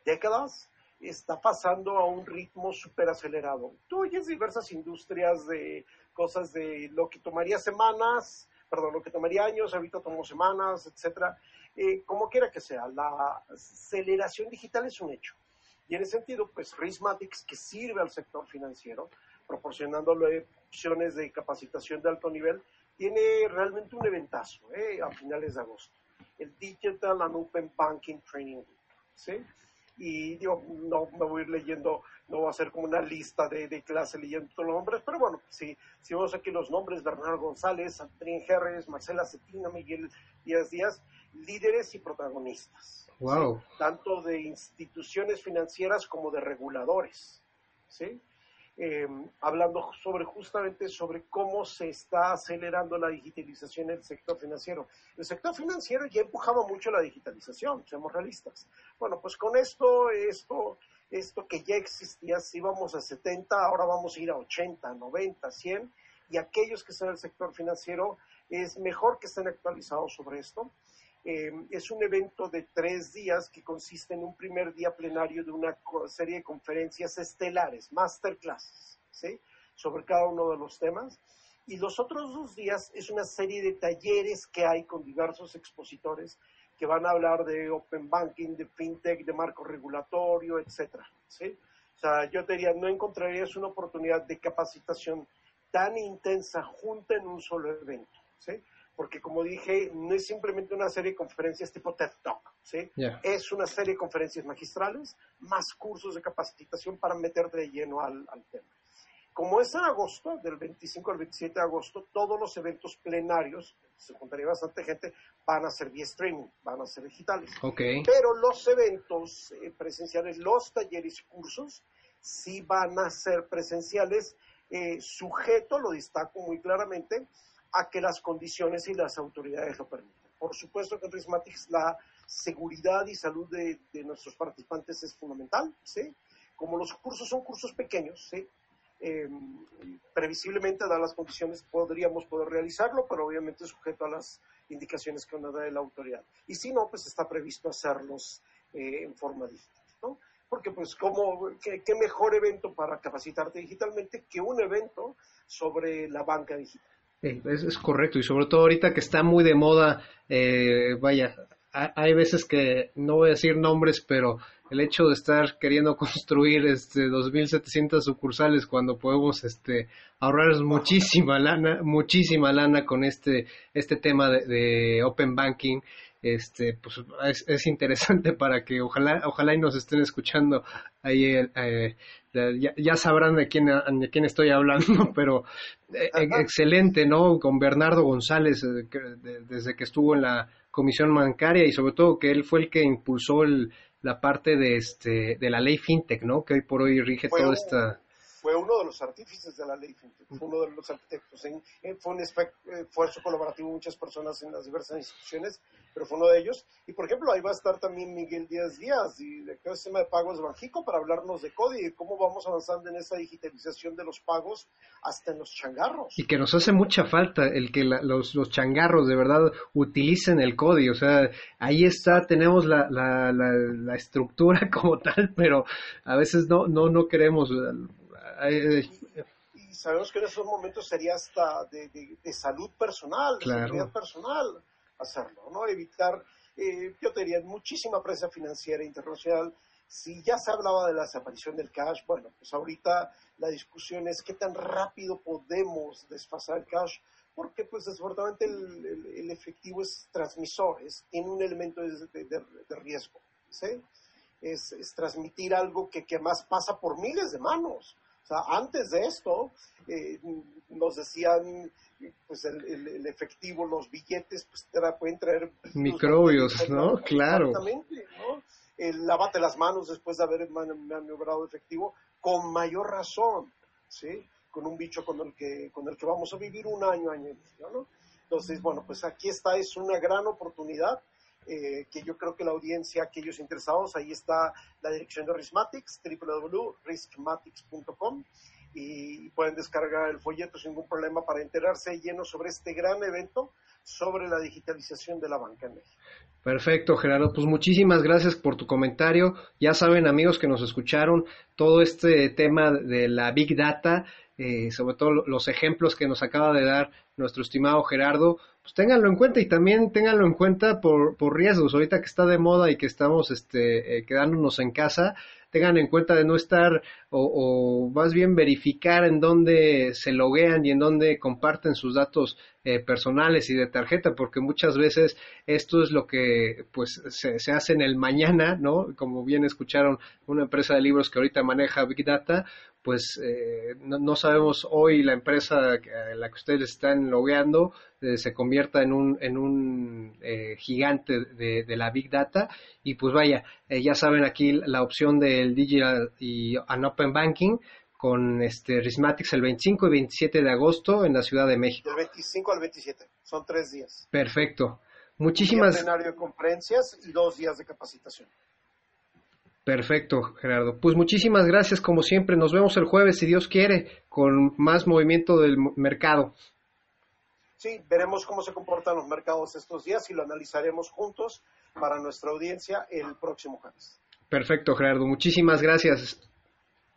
décadas, 0.05 0.69
está 0.99 1.41
pasando 1.41 1.97
a 1.97 2.05
un 2.05 2.25
ritmo 2.25 2.71
súper 2.71 3.10
acelerado. 3.10 3.73
Tú 3.88 4.01
oyes 4.01 4.27
diversas 4.27 4.71
industrias 4.71 5.47
de 5.47 5.86
cosas 6.13 6.53
de 6.53 6.89
lo 6.93 7.10
que 7.10 7.19
tomaría 7.19 7.57
semanas, 7.57 8.47
perdón, 8.69 8.93
lo 8.93 9.01
que 9.01 9.10
tomaría 9.10 9.43
años, 9.43 9.73
ahorita 9.73 10.01
tomó 10.01 10.23
semanas, 10.23 10.86
etcétera. 10.86 11.38
Eh, 11.75 12.03
como 12.05 12.29
quiera 12.29 12.51
que 12.51 12.62
sea, 12.62 12.88
la 12.88 13.43
aceleración 13.49 14.49
digital 14.49 14.86
es 14.86 15.01
un 15.01 15.12
hecho. 15.12 15.36
Y 15.88 15.95
en 15.95 16.03
ese 16.03 16.12
sentido, 16.12 16.49
pues 16.53 16.77
Rismatics, 16.77 17.43
que 17.43 17.55
sirve 17.55 18.01
al 18.01 18.12
sector 18.12 18.45
financiero, 18.45 19.10
proporcionándole 19.47 20.47
opciones 20.71 21.15
de 21.15 21.29
capacitación 21.34 22.01
de 22.01 22.10
alto 22.10 22.29
nivel, 22.29 22.62
tiene 22.95 23.19
realmente 23.49 23.93
un 23.95 24.05
eventazo 24.05 24.73
¿eh? 24.73 25.01
a 25.03 25.12
finales 25.12 25.55
de 25.55 25.62
agosto. 25.62 25.93
El 26.38 26.57
Digital 26.57 27.21
and 27.21 27.36
Open 27.36 27.71
Banking 27.75 28.19
Training 28.21 28.57
Week. 28.57 28.79
¿sí? 29.13 29.45
Y 29.97 30.38
digo, 30.38 30.63
no 30.69 31.07
me 31.12 31.25
voy 31.25 31.41
a 31.41 31.43
ir 31.43 31.49
leyendo, 31.49 32.03
no 32.29 32.38
voy 32.38 32.47
a 32.47 32.51
hacer 32.51 32.71
como 32.71 32.88
una 32.88 33.01
lista 33.01 33.49
de, 33.49 33.67
de 33.67 33.84
clase 33.84 34.17
leyendo 34.17 34.49
todos 34.55 34.67
los 34.67 34.75
nombres, 34.77 35.01
pero 35.05 35.19
bueno, 35.19 35.41
si, 35.49 35.77
si 36.01 36.13
vemos 36.13 36.34
aquí 36.34 36.51
los 36.51 36.71
nombres, 36.71 37.03
Bernardo 37.03 37.38
González, 37.38 37.99
Andrín 37.99 38.41
Jerres, 38.45 38.88
Marcela 38.88 39.25
Cetina, 39.25 39.69
Miguel 39.69 40.10
Díaz 40.45 40.69
Díaz, 40.69 41.03
líderes 41.34 41.93
y 41.95 41.99
protagonistas 41.99 43.10
Wow. 43.19 43.62
tanto 43.77 44.21
de 44.23 44.41
instituciones 44.41 45.43
financieras 45.43 46.07
como 46.07 46.31
de 46.31 46.39
reguladores, 46.39 47.43
¿sí? 47.88 48.19
Eh, 48.77 49.07
hablando 49.41 49.91
sobre 50.01 50.23
justamente 50.23 50.88
sobre 50.88 51.25
cómo 51.29 51.65
se 51.65 51.89
está 51.89 52.31
acelerando 52.31 52.97
la 52.97 53.10
digitalización 53.10 53.89
en 53.89 53.97
el 53.97 54.03
sector 54.03 54.39
financiero. 54.39 54.88
El 55.17 55.25
sector 55.25 55.53
financiero 55.53 56.05
ya 56.05 56.21
empujaba 56.21 56.65
mucho 56.65 56.89
la 56.89 57.01
digitalización, 57.01 57.86
seamos 57.86 58.13
realistas. 58.13 58.67
Bueno, 58.97 59.19
pues 59.19 59.36
con 59.36 59.57
esto, 59.57 60.10
esto, 60.10 60.79
esto 61.12 61.47
que 61.47 61.62
ya 61.63 61.75
existía, 61.75 62.39
si 62.39 62.57
íbamos 62.60 62.95
a 62.95 63.01
70, 63.01 63.55
ahora 63.55 63.86
vamos 63.86 64.15
a 64.15 64.19
ir 64.21 64.31
a 64.31 64.38
80, 64.38 64.93
90, 64.93 65.51
100, 65.51 65.93
y 66.29 66.38
aquellos 66.38 66.84
que 66.84 66.93
están 66.93 67.10
en 67.10 67.13
el 67.13 67.19
sector 67.19 67.53
financiero, 67.53 68.17
es 68.49 68.77
mejor 68.77 69.19
que 69.19 69.27
estén 69.27 69.47
actualizados 69.47 70.13
sobre 70.13 70.39
esto. 70.39 70.71
Eh, 71.23 71.51
es 71.69 71.91
un 71.91 72.01
evento 72.01 72.49
de 72.49 72.63
tres 72.73 73.13
días 73.13 73.49
que 73.49 73.63
consiste 73.63 74.15
en 74.15 74.23
un 74.23 74.36
primer 74.36 74.73
día 74.73 74.95
plenario 74.95 75.43
de 75.43 75.51
una 75.51 75.77
serie 76.07 76.38
de 76.38 76.43
conferencias 76.43 77.17
estelares, 77.19 77.91
masterclasses, 77.91 78.99
¿sí? 79.12 79.39
sobre 79.75 80.03
cada 80.03 80.27
uno 80.27 80.49
de 80.49 80.57
los 80.57 80.79
temas. 80.79 81.19
Y 81.67 81.77
los 81.77 81.99
otros 81.99 82.34
dos 82.34 82.55
días 82.55 82.91
es 82.95 83.12
una 83.12 83.23
serie 83.23 83.62
de 83.62 83.73
talleres 83.73 84.47
que 84.47 84.65
hay 84.65 84.84
con 84.84 85.03
diversos 85.03 85.55
expositores 85.55 86.39
que 86.75 86.88
van 86.88 87.05
a 87.05 87.12
hablar 87.12 87.45
de 87.45 87.69
Open 87.69 88.10
Banking, 88.10 88.55
de 88.55 88.65
FinTech, 88.65 89.23
de 89.23 89.34
marco 89.34 89.63
regulatorio, 89.63 90.57
etcétera, 90.57 91.07
¿sí? 91.27 91.55
O 91.95 91.99
sea, 91.99 92.25
yo 92.31 92.43
te 92.43 92.53
diría, 92.53 92.73
no 92.73 92.88
encontrarías 92.88 93.55
una 93.55 93.67
oportunidad 93.67 94.23
de 94.23 94.39
capacitación 94.39 95.27
tan 95.69 95.95
intensa 95.95 96.63
junta 96.63 97.15
en 97.15 97.27
un 97.27 97.39
solo 97.39 97.71
evento, 97.71 98.19
¿sí? 98.39 98.53
Porque 98.95 99.21
como 99.21 99.43
dije, 99.43 99.91
no 99.93 100.13
es 100.13 100.27
simplemente 100.27 100.75
una 100.75 100.89
serie 100.89 101.12
de 101.12 101.17
conferencias 101.17 101.71
tipo 101.71 101.95
TED 101.95 102.12
Talk, 102.21 102.54
¿sí? 102.62 102.91
Ya. 102.95 103.19
Es 103.23 103.51
una 103.51 103.65
serie 103.65 103.93
de 103.93 103.97
conferencias 103.97 104.45
magistrales, 104.45 105.15
más 105.39 105.73
cursos 105.73 106.15
de 106.15 106.21
capacitación 106.21 106.97
para 106.97 107.15
meterte 107.15 107.58
de 107.58 107.69
lleno 107.69 108.01
al, 108.01 108.25
al 108.30 108.43
tema. 108.45 108.69
Como 109.34 109.62
es 109.62 109.73
en 109.75 109.82
agosto, 109.82 110.38
del 110.43 110.58
25 110.58 111.12
al 111.12 111.17
27 111.17 111.54
de 111.56 111.62
agosto, 111.62 112.10
todos 112.12 112.38
los 112.39 112.56
eventos 112.58 112.97
plenarios, 112.97 113.77
se 113.95 114.13
juntaría 114.13 114.45
bastante 114.45 114.84
gente, 114.84 115.13
van 115.45 115.65
a 115.65 115.71
ser 115.71 115.89
vía 115.89 116.04
streaming, 116.04 116.47
van 116.63 116.82
a 116.82 116.86
ser 116.86 117.06
digitales. 117.06 117.49
Ok. 117.62 117.82
Pero 118.06 118.34
los 118.36 118.67
eventos 118.67 119.54
eh, 119.54 119.71
presenciales, 119.71 120.38
los 120.38 120.73
talleres 120.73 121.21
y 121.21 121.23
cursos, 121.23 121.84
sí 122.19 122.62
van 122.62 122.99
a 122.99 123.10
ser 123.10 123.47
presenciales, 123.47 124.36
eh, 124.69 124.99
sujeto, 124.99 125.80
lo 125.80 125.91
destaco 125.91 126.41
muy 126.41 126.60
claramente, 126.60 127.25
a 127.73 127.89
que 127.89 128.01
las 128.01 128.19
condiciones 128.19 128.88
y 128.88 128.93
las 128.93 129.17
autoridades 129.17 129.77
lo 129.79 129.88
permitan. 129.88 130.31
Por 130.38 130.55
supuesto 130.55 130.99
que 130.99 131.05
en 131.05 131.12
Rismatics 131.12 131.69
la 131.69 131.97
seguridad 132.25 133.05
y 133.05 133.15
salud 133.15 133.47
de, 133.49 133.79
nuestros 134.03 134.36
participantes 134.36 135.03
es 135.03 135.13
fundamental, 135.15 135.73
¿sí? 135.84 136.13
Como 136.55 136.77
los 136.77 136.93
cursos 136.95 137.29
son 137.29 137.43
cursos 137.43 137.73
pequeños, 137.73 138.27
¿sí? 138.29 138.47
Eh, 138.99 139.29
previsiblemente, 140.13 140.86
dadas 140.86 141.01
las 141.01 141.13
condiciones, 141.13 141.63
podríamos 141.63 142.25
poder 142.25 142.49
realizarlo, 142.49 143.07
pero 143.07 143.25
obviamente 143.25 143.65
sujeto 143.65 144.05
a 144.05 144.10
las 144.10 144.41
indicaciones 144.69 145.25
que 145.25 145.39
nos 145.39 145.53
da 145.53 145.69
la 145.69 145.79
autoridad. 145.79 146.23
Y 146.47 146.55
si 146.55 146.71
no, 146.71 146.89
pues 146.89 147.05
está 147.05 147.27
previsto 147.27 147.69
hacerlos 147.69 148.41
eh, 148.73 149.03
en 149.03 149.15
forma 149.15 149.47
digital, 149.47 149.86
¿no? 150.01 150.19
Porque 150.49 150.71
pues, 150.71 150.97
¿qué, 151.62 151.84
qué 151.84 151.95
mejor 151.95 152.36
evento 152.36 152.73
para 152.73 152.99
capacitarte 152.99 153.60
digitalmente 153.60 154.25
que 154.29 154.41
un 154.41 154.60
evento 154.60 155.15
sobre 155.45 156.10
la 156.10 156.23
banca 156.23 156.57
digital? 156.57 157.00
Es, 157.21 157.63
es 157.63 157.77
correcto. 157.77 158.19
Y 158.19 158.23
sobre 158.23 158.47
todo 158.47 158.62
ahorita 158.62 158.93
que 158.93 158.99
está 158.99 159.23
muy 159.23 159.43
de 159.43 159.53
moda, 159.55 160.01
eh, 160.29 160.95
vaya, 160.99 161.36
ha- 161.73 161.93
hay 161.95 162.13
veces 162.13 162.45
que 162.45 162.91
no 162.95 163.15
voy 163.15 163.27
a 163.29 163.31
decir 163.31 163.55
nombres, 163.57 164.03
pero 164.07 164.38
el 164.71 164.79
hecho 164.79 165.03
de 165.05 165.13
estar 165.13 165.57
queriendo 165.60 165.95
construir 165.97 166.65
este 166.65 167.10
2.700 167.10 168.01
sucursales 168.01 168.65
cuando 168.65 168.97
podemos 168.97 169.43
este 169.43 169.88
ahorrar 170.19 170.55
muchísima 170.63 171.38
lana, 171.39 171.79
muchísima 171.84 172.51
lana 172.53 172.86
con 172.86 173.03
este 173.03 173.45
este 173.73 173.97
tema 173.97 174.29
de 174.29 175.03
open 175.03 175.36
banking, 175.36 175.79
este 176.21 176.77
pues 176.81 177.01
es, 177.25 177.43
es 177.47 177.67
interesante 177.67 178.34
para 178.38 178.63
que 178.63 178.81
ojalá 178.81 179.21
ojalá 179.25 179.53
y 179.55 179.57
nos 179.60 179.75
estén 179.75 180.01
escuchando 180.01 180.63
ahí 181.01 181.25
eh, 181.55 181.95
ya, 182.34 182.73
ya 182.77 182.95
sabrán 182.95 183.36
de 183.36 183.47
quién 183.47 183.65
de 183.67 184.10
quién 184.10 184.25
estoy 184.25 184.49
hablando, 184.49 184.86
pero 185.15 185.43
eh, 185.93 186.10
excelente, 186.39 187.05
¿no? 187.05 187.39
Con 187.39 187.60
Bernardo 187.60 188.03
González 188.03 188.63
eh, 188.63 188.88
que- 188.89 188.99
de- 189.17 189.41
desde 189.41 189.75
que 189.75 189.84
estuvo 189.84 190.15
en 190.15 190.21
la 190.21 190.47
comisión 190.69 191.13
bancaria 191.13 191.65
y 191.65 191.71
sobre 191.71 191.93
todo 191.93 192.17
que 192.19 192.31
él 192.31 192.43
fue 192.43 192.62
el 192.62 192.69
que 192.69 192.81
impulsó 192.84 193.43
el, 193.43 193.71
la 194.01 194.19
parte 194.21 194.55
de 194.57 194.77
este 194.77 195.38
de 195.39 195.49
la 195.49 195.60
ley 195.60 195.77
fintech, 195.77 196.23
¿no? 196.23 196.43
Que 196.45 196.55
hoy 196.55 196.62
por 196.62 196.81
hoy 196.84 197.01
rige 197.01 197.29
toda 197.29 197.53
esta 197.53 198.00
fue 198.41 198.56
uno 198.56 198.80
de 198.80 198.86
los 198.86 199.01
artífices 199.01 199.56
de 199.56 199.65
la 199.65 199.75
ley 199.75 199.93
fue 199.93 200.47
uno 200.47 200.62
de 200.62 200.71
los 200.71 200.89
arquitectos. 200.89 201.45
En- 201.45 201.62
fue 201.99 202.13
un 202.13 202.19
espe- 202.19 202.51
eh, 202.65 202.82
esfuerzo 202.88 203.21
colaborativo 203.23 203.67
de 203.67 203.73
muchas 203.75 203.95
personas 203.95 204.41
en 204.43 204.51
las 204.51 204.65
diversas 204.65 204.97
instituciones, 204.97 205.62
pero 205.93 206.06
fue 206.06 206.17
uno 206.17 206.27
de 206.27 206.39
ellos. 206.39 206.65
Y 206.88 206.93
por 206.93 207.06
ejemplo, 207.06 207.32
ahí 207.32 207.41
va 207.41 207.51
a 207.51 207.54
estar 207.54 207.80
también 207.80 208.13
Miguel 208.13 208.47
Díaz 208.47 208.77
Díaz 208.77 209.19
y 209.19 209.41
de 209.43 209.60
el 209.63 209.75
sistema 209.75 209.99
de 209.99 210.06
pagos 210.06 210.38
de 210.38 210.43
Banjico 210.43 210.84
para 210.84 210.97
hablarnos 210.97 211.41
de 211.41 211.54
CODI 211.54 211.86
y 211.88 211.91
cómo 211.91 212.17
vamos 212.17 212.45
avanzando 212.47 212.89
en 212.89 212.95
esa 212.95 213.15
digitalización 213.17 213.95
de 213.95 214.04
los 214.06 214.19
pagos 214.21 214.67
hasta 215.04 215.32
en 215.34 215.39
los 215.39 215.51
changarros. 215.54 216.13
y 216.17 216.25
que 216.25 216.38
nos 216.38 216.54
hace 216.56 216.71
mucha 216.71 217.06
falta 217.06 217.45
el 217.47 217.71
que 217.71 217.84
la- 217.84 218.01
los, 218.01 218.34
changarros 218.49 219.08
de 219.08 219.15
verdad 219.15 219.51
utilicen 219.73 220.39
el 220.39 220.56
código, 220.56 220.93
o 220.93 220.95
sea, 220.95 221.30
ahí 221.60 221.84
está, 221.84 222.25
tenemos 222.25 222.65
la, 222.65 222.89
la 222.89 223.95
estructura 223.95 224.62
como 224.71 224.97
tal, 224.99 225.34
pero 225.36 225.65
a 226.06 226.15
veces 226.15 226.47
no, 226.47 226.67
no, 226.67 226.89
no 226.89 227.08
queremos. 227.08 227.49
Eh, 229.15 229.25
Y 229.53 229.73
sabemos 229.73 230.11
que 230.11 230.19
en 230.19 230.25
esos 230.25 230.45
momentos 230.45 230.87
sería 230.87 231.15
hasta 231.15 231.65
de, 231.65 231.89
de- 231.89 232.17
de 232.23 232.33
salud 232.33 232.69
personal, 232.71 233.37
de 233.39 233.45
seguridad 233.65 233.91
personal 233.91 234.63
hacerlo, 234.97 235.49
¿no? 235.51 235.67
Evitar, 235.67 236.23
eh, 236.55 236.95
yo 237.01 237.11
te 237.11 237.21
diría, 237.21 237.41
muchísima 237.41 238.01
presa 238.01 238.29
financiera 238.29 238.83
internacional. 238.83 239.53
Si 239.87 240.21
ya 240.23 240.37
se 240.37 240.51
hablaba 240.51 240.87
de 240.87 240.93
la 240.93 241.01
desaparición 241.03 241.55
del 241.57 241.69
cash, 241.71 242.05
bueno, 242.07 242.31
pues 242.37 242.53
ahorita 242.53 243.13
la 243.39 243.49
discusión 243.49 244.07
es 244.07 244.21
qué 244.21 244.35
tan 244.35 244.53
rápido 244.53 245.19
podemos 245.19 246.07
desfasar 246.07 246.59
el 246.59 246.65
cash, 246.65 246.99
porque 247.35 247.65
pues 247.65 247.85
desafortunadamente 247.85 248.45
el, 248.45 248.85
el- 248.85 249.05
el 249.07 249.31
efectivo 249.31 249.81
es 249.81 250.07
transmisor, 250.11 250.81
es, 250.83 251.03
tiene 251.09 251.29
un 251.29 251.41
elemento 251.41 251.81
de, 251.81 251.89
de- 252.07 252.25
de- 252.25 252.45
de 252.69 252.75
riesgo, 252.75 253.19
¿sí? 253.49 253.81
Es, 254.39 254.71
es 254.71 254.93
transmitir 254.95 255.53
algo 255.53 255.89
que, 255.89 256.05
que 256.05 256.19
más 256.19 256.43
pasa 256.45 256.79
por 256.79 256.97
miles 256.99 257.31
de 257.31 257.39
manos. 257.39 257.97
O 258.23 258.27
sea, 258.27 258.38
antes 258.57 258.91
de 258.91 259.01
esto, 259.01 259.51
eh, 259.88 260.19
nos 260.69 260.95
decían, 260.95 261.71
pues 262.27 262.45
el, 262.45 262.63
el- 262.65 262.88
el 262.88 263.07
efectivo, 263.07 263.65
los 263.65 263.89
billetes, 263.89 264.45
pues 264.45 264.67
pueden 264.99 265.19
traer 265.19 265.51
Microbios, 265.73 266.69
¿no? 266.69 267.01
Claro. 267.01 267.47
Exactamente, 267.49 268.05
¿no? 268.17 268.41
El 268.77 269.05
lávate 269.05 269.39
las 269.39 269.57
manos 269.57 269.88
después 269.89 270.17
de 270.17 270.23
haber 270.23 270.49
man- 270.49 270.88
maniobrado 270.88 271.45
efectivo, 271.45 271.93
con 272.19 272.51
mayor 272.51 272.89
razón, 272.89 273.51
¿sí? 273.88 274.25
Con 274.49 274.65
un 274.65 274.77
bicho 274.77 275.03
con 275.05 275.19
el 275.21 275.34
que, 275.36 275.69
con 275.71 275.88
el 275.88 275.97
que 275.97 276.05
vamos 276.05 276.34
a 276.34 276.38
vivir 276.38 276.65
un 276.67 276.84
año, 276.84 277.12
año 277.12 277.29
y 277.29 277.34
medio, 277.34 277.69
¿no? 277.71 277.88
Entonces, 278.23 278.62
bueno, 278.62 278.84
pues 278.88 279.03
aquí 279.03 279.27
está, 279.29 279.57
es 279.57 279.75
una 279.75 279.99
gran 279.99 280.25
oportunidad 280.25 281.01
eh, 281.47 281.88
que 281.91 282.04
yo 282.04 282.15
creo 282.17 282.36
que 282.36 282.43
la 282.43 282.51
audiencia, 282.51 283.01
aquellos 283.04 283.39
interesados, 283.39 283.95
ahí 283.95 284.12
está 284.12 284.54
la 284.82 284.91
dirección 284.91 285.25
de 285.25 285.34
Riskmatics, 285.34 286.01
www.riskmatics.com 286.04 288.23
y 288.73 289.30
pueden 289.32 289.56
descargar 289.56 290.10
el 290.10 290.19
folleto 290.19 290.58
sin 290.58 290.71
ningún 290.71 290.88
problema 290.88 291.25
para 291.25 291.41
enterarse 291.41 291.99
lleno 291.99 292.23
sobre 292.23 292.49
este 292.49 292.73
gran 292.73 293.04
evento 293.04 293.54
sobre 293.84 294.27
la 294.27 294.39
digitalización 294.39 295.19
de 295.19 295.30
la 295.30 295.38
banca 295.38 295.65
en 295.65 295.75
México. 295.75 296.01
Perfecto, 296.43 296.97
Gerardo. 296.97 297.34
Pues 297.34 297.45
muchísimas 297.45 298.01
gracias 298.01 298.36
por 298.36 298.56
tu 298.56 298.65
comentario. 298.65 299.36
Ya 299.60 299.73
saben, 299.73 300.08
amigos 300.08 300.39
que 300.39 300.47
nos 300.47 300.62
escucharon, 300.62 301.25
todo 301.56 301.82
este 301.82 302.30
tema 302.30 302.71
de 302.71 303.08
la 303.08 303.32
Big 303.32 303.56
Data, 303.56 304.06
eh, 304.41 304.71
sobre 304.71 304.95
todo 304.95 305.12
lo- 305.12 305.25
los 305.27 305.47
ejemplos 305.47 305.95
que 305.95 306.08
nos 306.08 306.23
acaba 306.23 306.51
de 306.54 306.65
dar 306.65 306.89
nuestro 307.17 307.43
estimado 307.43 307.84
Gerardo, 307.84 308.38
pues 308.62 308.73
ténganlo 308.73 309.08
en 309.10 309.15
cuenta 309.15 309.39
y 309.39 309.47
también 309.47 309.91
ténganlo 309.91 310.25
en 310.25 310.34
cuenta 310.34 310.82
por, 310.82 311.15
por 311.17 311.36
riesgos. 311.38 311.73
Ahorita 311.73 311.99
que 311.99 312.06
está 312.06 312.25
de 312.25 312.38
moda 312.38 312.71
y 312.71 312.77
que 312.77 312.86
estamos 312.88 313.30
este, 313.32 313.97
eh, 313.97 314.06
quedándonos 314.06 314.60
en 314.60 314.71
casa, 314.71 315.15
tengan 315.51 315.77
en 315.77 315.88
cuenta 315.88 316.15
de 316.15 316.23
no 316.23 316.36
estar 316.36 316.82
o, 317.10 317.25
o 317.25 317.89
más 317.91 318.13
bien 318.13 318.36
verificar 318.36 319.04
en 319.04 319.19
dónde 319.19 319.91
se 319.93 320.13
loguean 320.13 320.65
y 320.65 320.71
en 320.71 320.80
dónde 320.80 321.19
comparten 321.19 321.75
sus 321.75 321.93
datos 321.95 322.38
eh, 322.63 322.80
personales 322.80 323.49
y 323.49 323.56
de 323.56 323.67
tarjeta, 323.67 324.15
porque 324.15 324.39
muchas 324.39 324.77
veces 324.77 325.17
esto 325.47 325.82
es 325.84 325.91
lo 325.91 326.06
que 326.08 326.65
pues 326.71 327.01
se, 327.10 327.38
se 327.39 327.51
hace 327.51 327.73
en 327.73 327.82
el 327.82 327.97
mañana, 327.97 328.56
¿no? 328.56 328.95
Como 328.95 329.25
bien 329.25 329.43
escucharon 329.43 329.97
una 330.25 330.43
empresa 330.43 330.75
de 330.75 330.82
libros 330.82 331.10
que 331.10 331.19
ahorita 331.19 331.43
maneja 331.43 331.84
Big 331.86 332.06
Data, 332.06 332.45
pues 332.83 333.19
eh, 333.23 333.75
no, 333.79 333.99
no 333.99 334.15
sabemos 334.15 334.67
hoy 334.69 335.03
la 335.03 335.13
empresa 335.13 335.57
a 335.57 336.15
la 336.15 336.27
que 336.29 336.35
ustedes 336.35 336.69
están 336.69 337.09
logueando 337.09 337.73
eh, 338.01 338.17
se 338.17 338.33
convierta 338.33 338.81
en 338.81 338.93
un, 338.93 339.17
en 339.21 339.37
un 339.37 340.17
eh, 340.21 340.55
gigante 340.57 341.19
de, 341.35 341.63
de 341.63 341.77
la 341.77 341.91
Big 341.91 342.09
Data 342.09 342.49
y 342.81 342.95
pues 342.95 343.13
vaya, 343.13 343.43
eh, 343.69 343.83
ya 343.83 343.93
saben 343.93 344.25
aquí 344.25 344.53
la 344.53 344.81
opción 344.81 345.19
del 345.19 345.53
Digital 345.53 346.11
y 346.17 346.55
an 346.67 346.83
Open 346.83 347.13
Banking 347.13 347.57
con 347.95 348.41
este 348.41 348.81
Rismatics 348.81 349.33
el 349.33 349.41
25 349.41 349.85
y 349.85 349.91
27 349.91 350.41
de 350.41 350.49
agosto 350.49 351.05
en 351.05 351.13
la 351.13 351.21
Ciudad 351.21 351.47
de 351.47 351.59
México. 351.59 351.89
Del 351.89 352.07
25 352.07 352.51
al 352.51 352.59
27, 352.59 353.05
son 353.21 353.45
tres 353.45 353.71
días. 353.71 354.07
Perfecto. 354.09 354.81
Un 355.19 355.27
Muchísimas 355.27 355.77
plenario 355.77 356.07
de 356.07 356.15
conferencias 356.15 356.97
y 357.03 357.11
dos 357.11 357.37
días 357.37 357.55
de 357.59 357.65
capacitación. 357.65 358.27
Perfecto, 359.71 360.21
Gerardo. 360.34 360.81
Pues 360.81 360.97
muchísimas 360.97 361.45
gracias 361.45 361.79
como 361.79 362.03
siempre. 362.03 362.36
Nos 362.36 362.51
vemos 362.51 362.75
el 362.75 362.84
jueves 362.84 363.19
si 363.19 363.25
Dios 363.25 363.47
quiere 363.47 364.03
con 364.10 364.53
más 364.57 364.86
movimiento 364.86 365.38
del 365.38 365.55
mercado. 365.77 366.36
Sí, 367.55 367.79
veremos 367.88 368.25
cómo 368.25 368.41
se 368.41 368.51
comportan 368.51 368.97
los 368.97 369.07
mercados 369.07 369.55
estos 369.55 369.86
días 369.86 370.10
y 370.10 370.13
lo 370.13 370.23
analizaremos 370.23 370.91
juntos 370.91 371.41
para 371.73 372.01
nuestra 372.01 372.31
audiencia 372.31 372.86
el 372.89 373.15
próximo 373.15 373.60
jueves. 373.62 373.97
Perfecto, 374.27 374.75
Gerardo. 374.75 375.07
Muchísimas 375.07 375.62
gracias. 375.62 376.19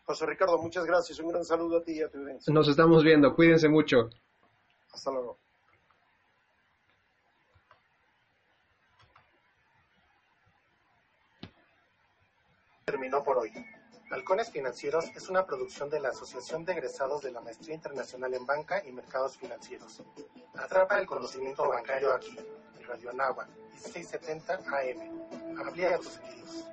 José 0.04 0.26
Ricardo, 0.26 0.58
muchas 0.58 0.84
gracias. 0.84 1.20
Un 1.20 1.28
gran 1.28 1.44
saludo 1.44 1.78
a 1.78 1.84
ti 1.84 1.92
y 1.92 2.02
a 2.02 2.08
tu 2.08 2.18
audiencia. 2.18 2.52
Nos 2.52 2.66
estamos 2.66 3.04
viendo. 3.04 3.36
Cuídense 3.36 3.68
mucho. 3.68 4.10
Hasta 4.92 5.12
luego. 5.12 5.38
Terminó 12.84 13.22
por 13.24 13.38
hoy. 13.38 13.52
Halcones 14.10 14.50
Financieros 14.50 15.06
es 15.16 15.28
una 15.28 15.46
producción 15.46 15.88
de 15.88 16.00
la 16.00 16.10
Asociación 16.10 16.64
de 16.64 16.72
Egresados 16.72 17.22
de 17.22 17.32
la 17.32 17.40
Maestría 17.40 17.74
Internacional 17.74 18.34
en 18.34 18.46
Banca 18.46 18.82
y 18.86 18.92
Mercados 18.92 19.36
Financieros. 19.36 20.02
Atrapa 20.54 21.00
el 21.00 21.06
conocimiento 21.06 21.66
bancario 21.68 22.12
aquí, 22.12 22.36
en 22.78 22.86
Radio 22.86 23.10
Anáhuac, 23.10 23.48
1670 23.72 24.54
AM. 24.54 25.58
Amplía 25.58 25.96
tus 25.96 26.12
sentidos. 26.12 26.64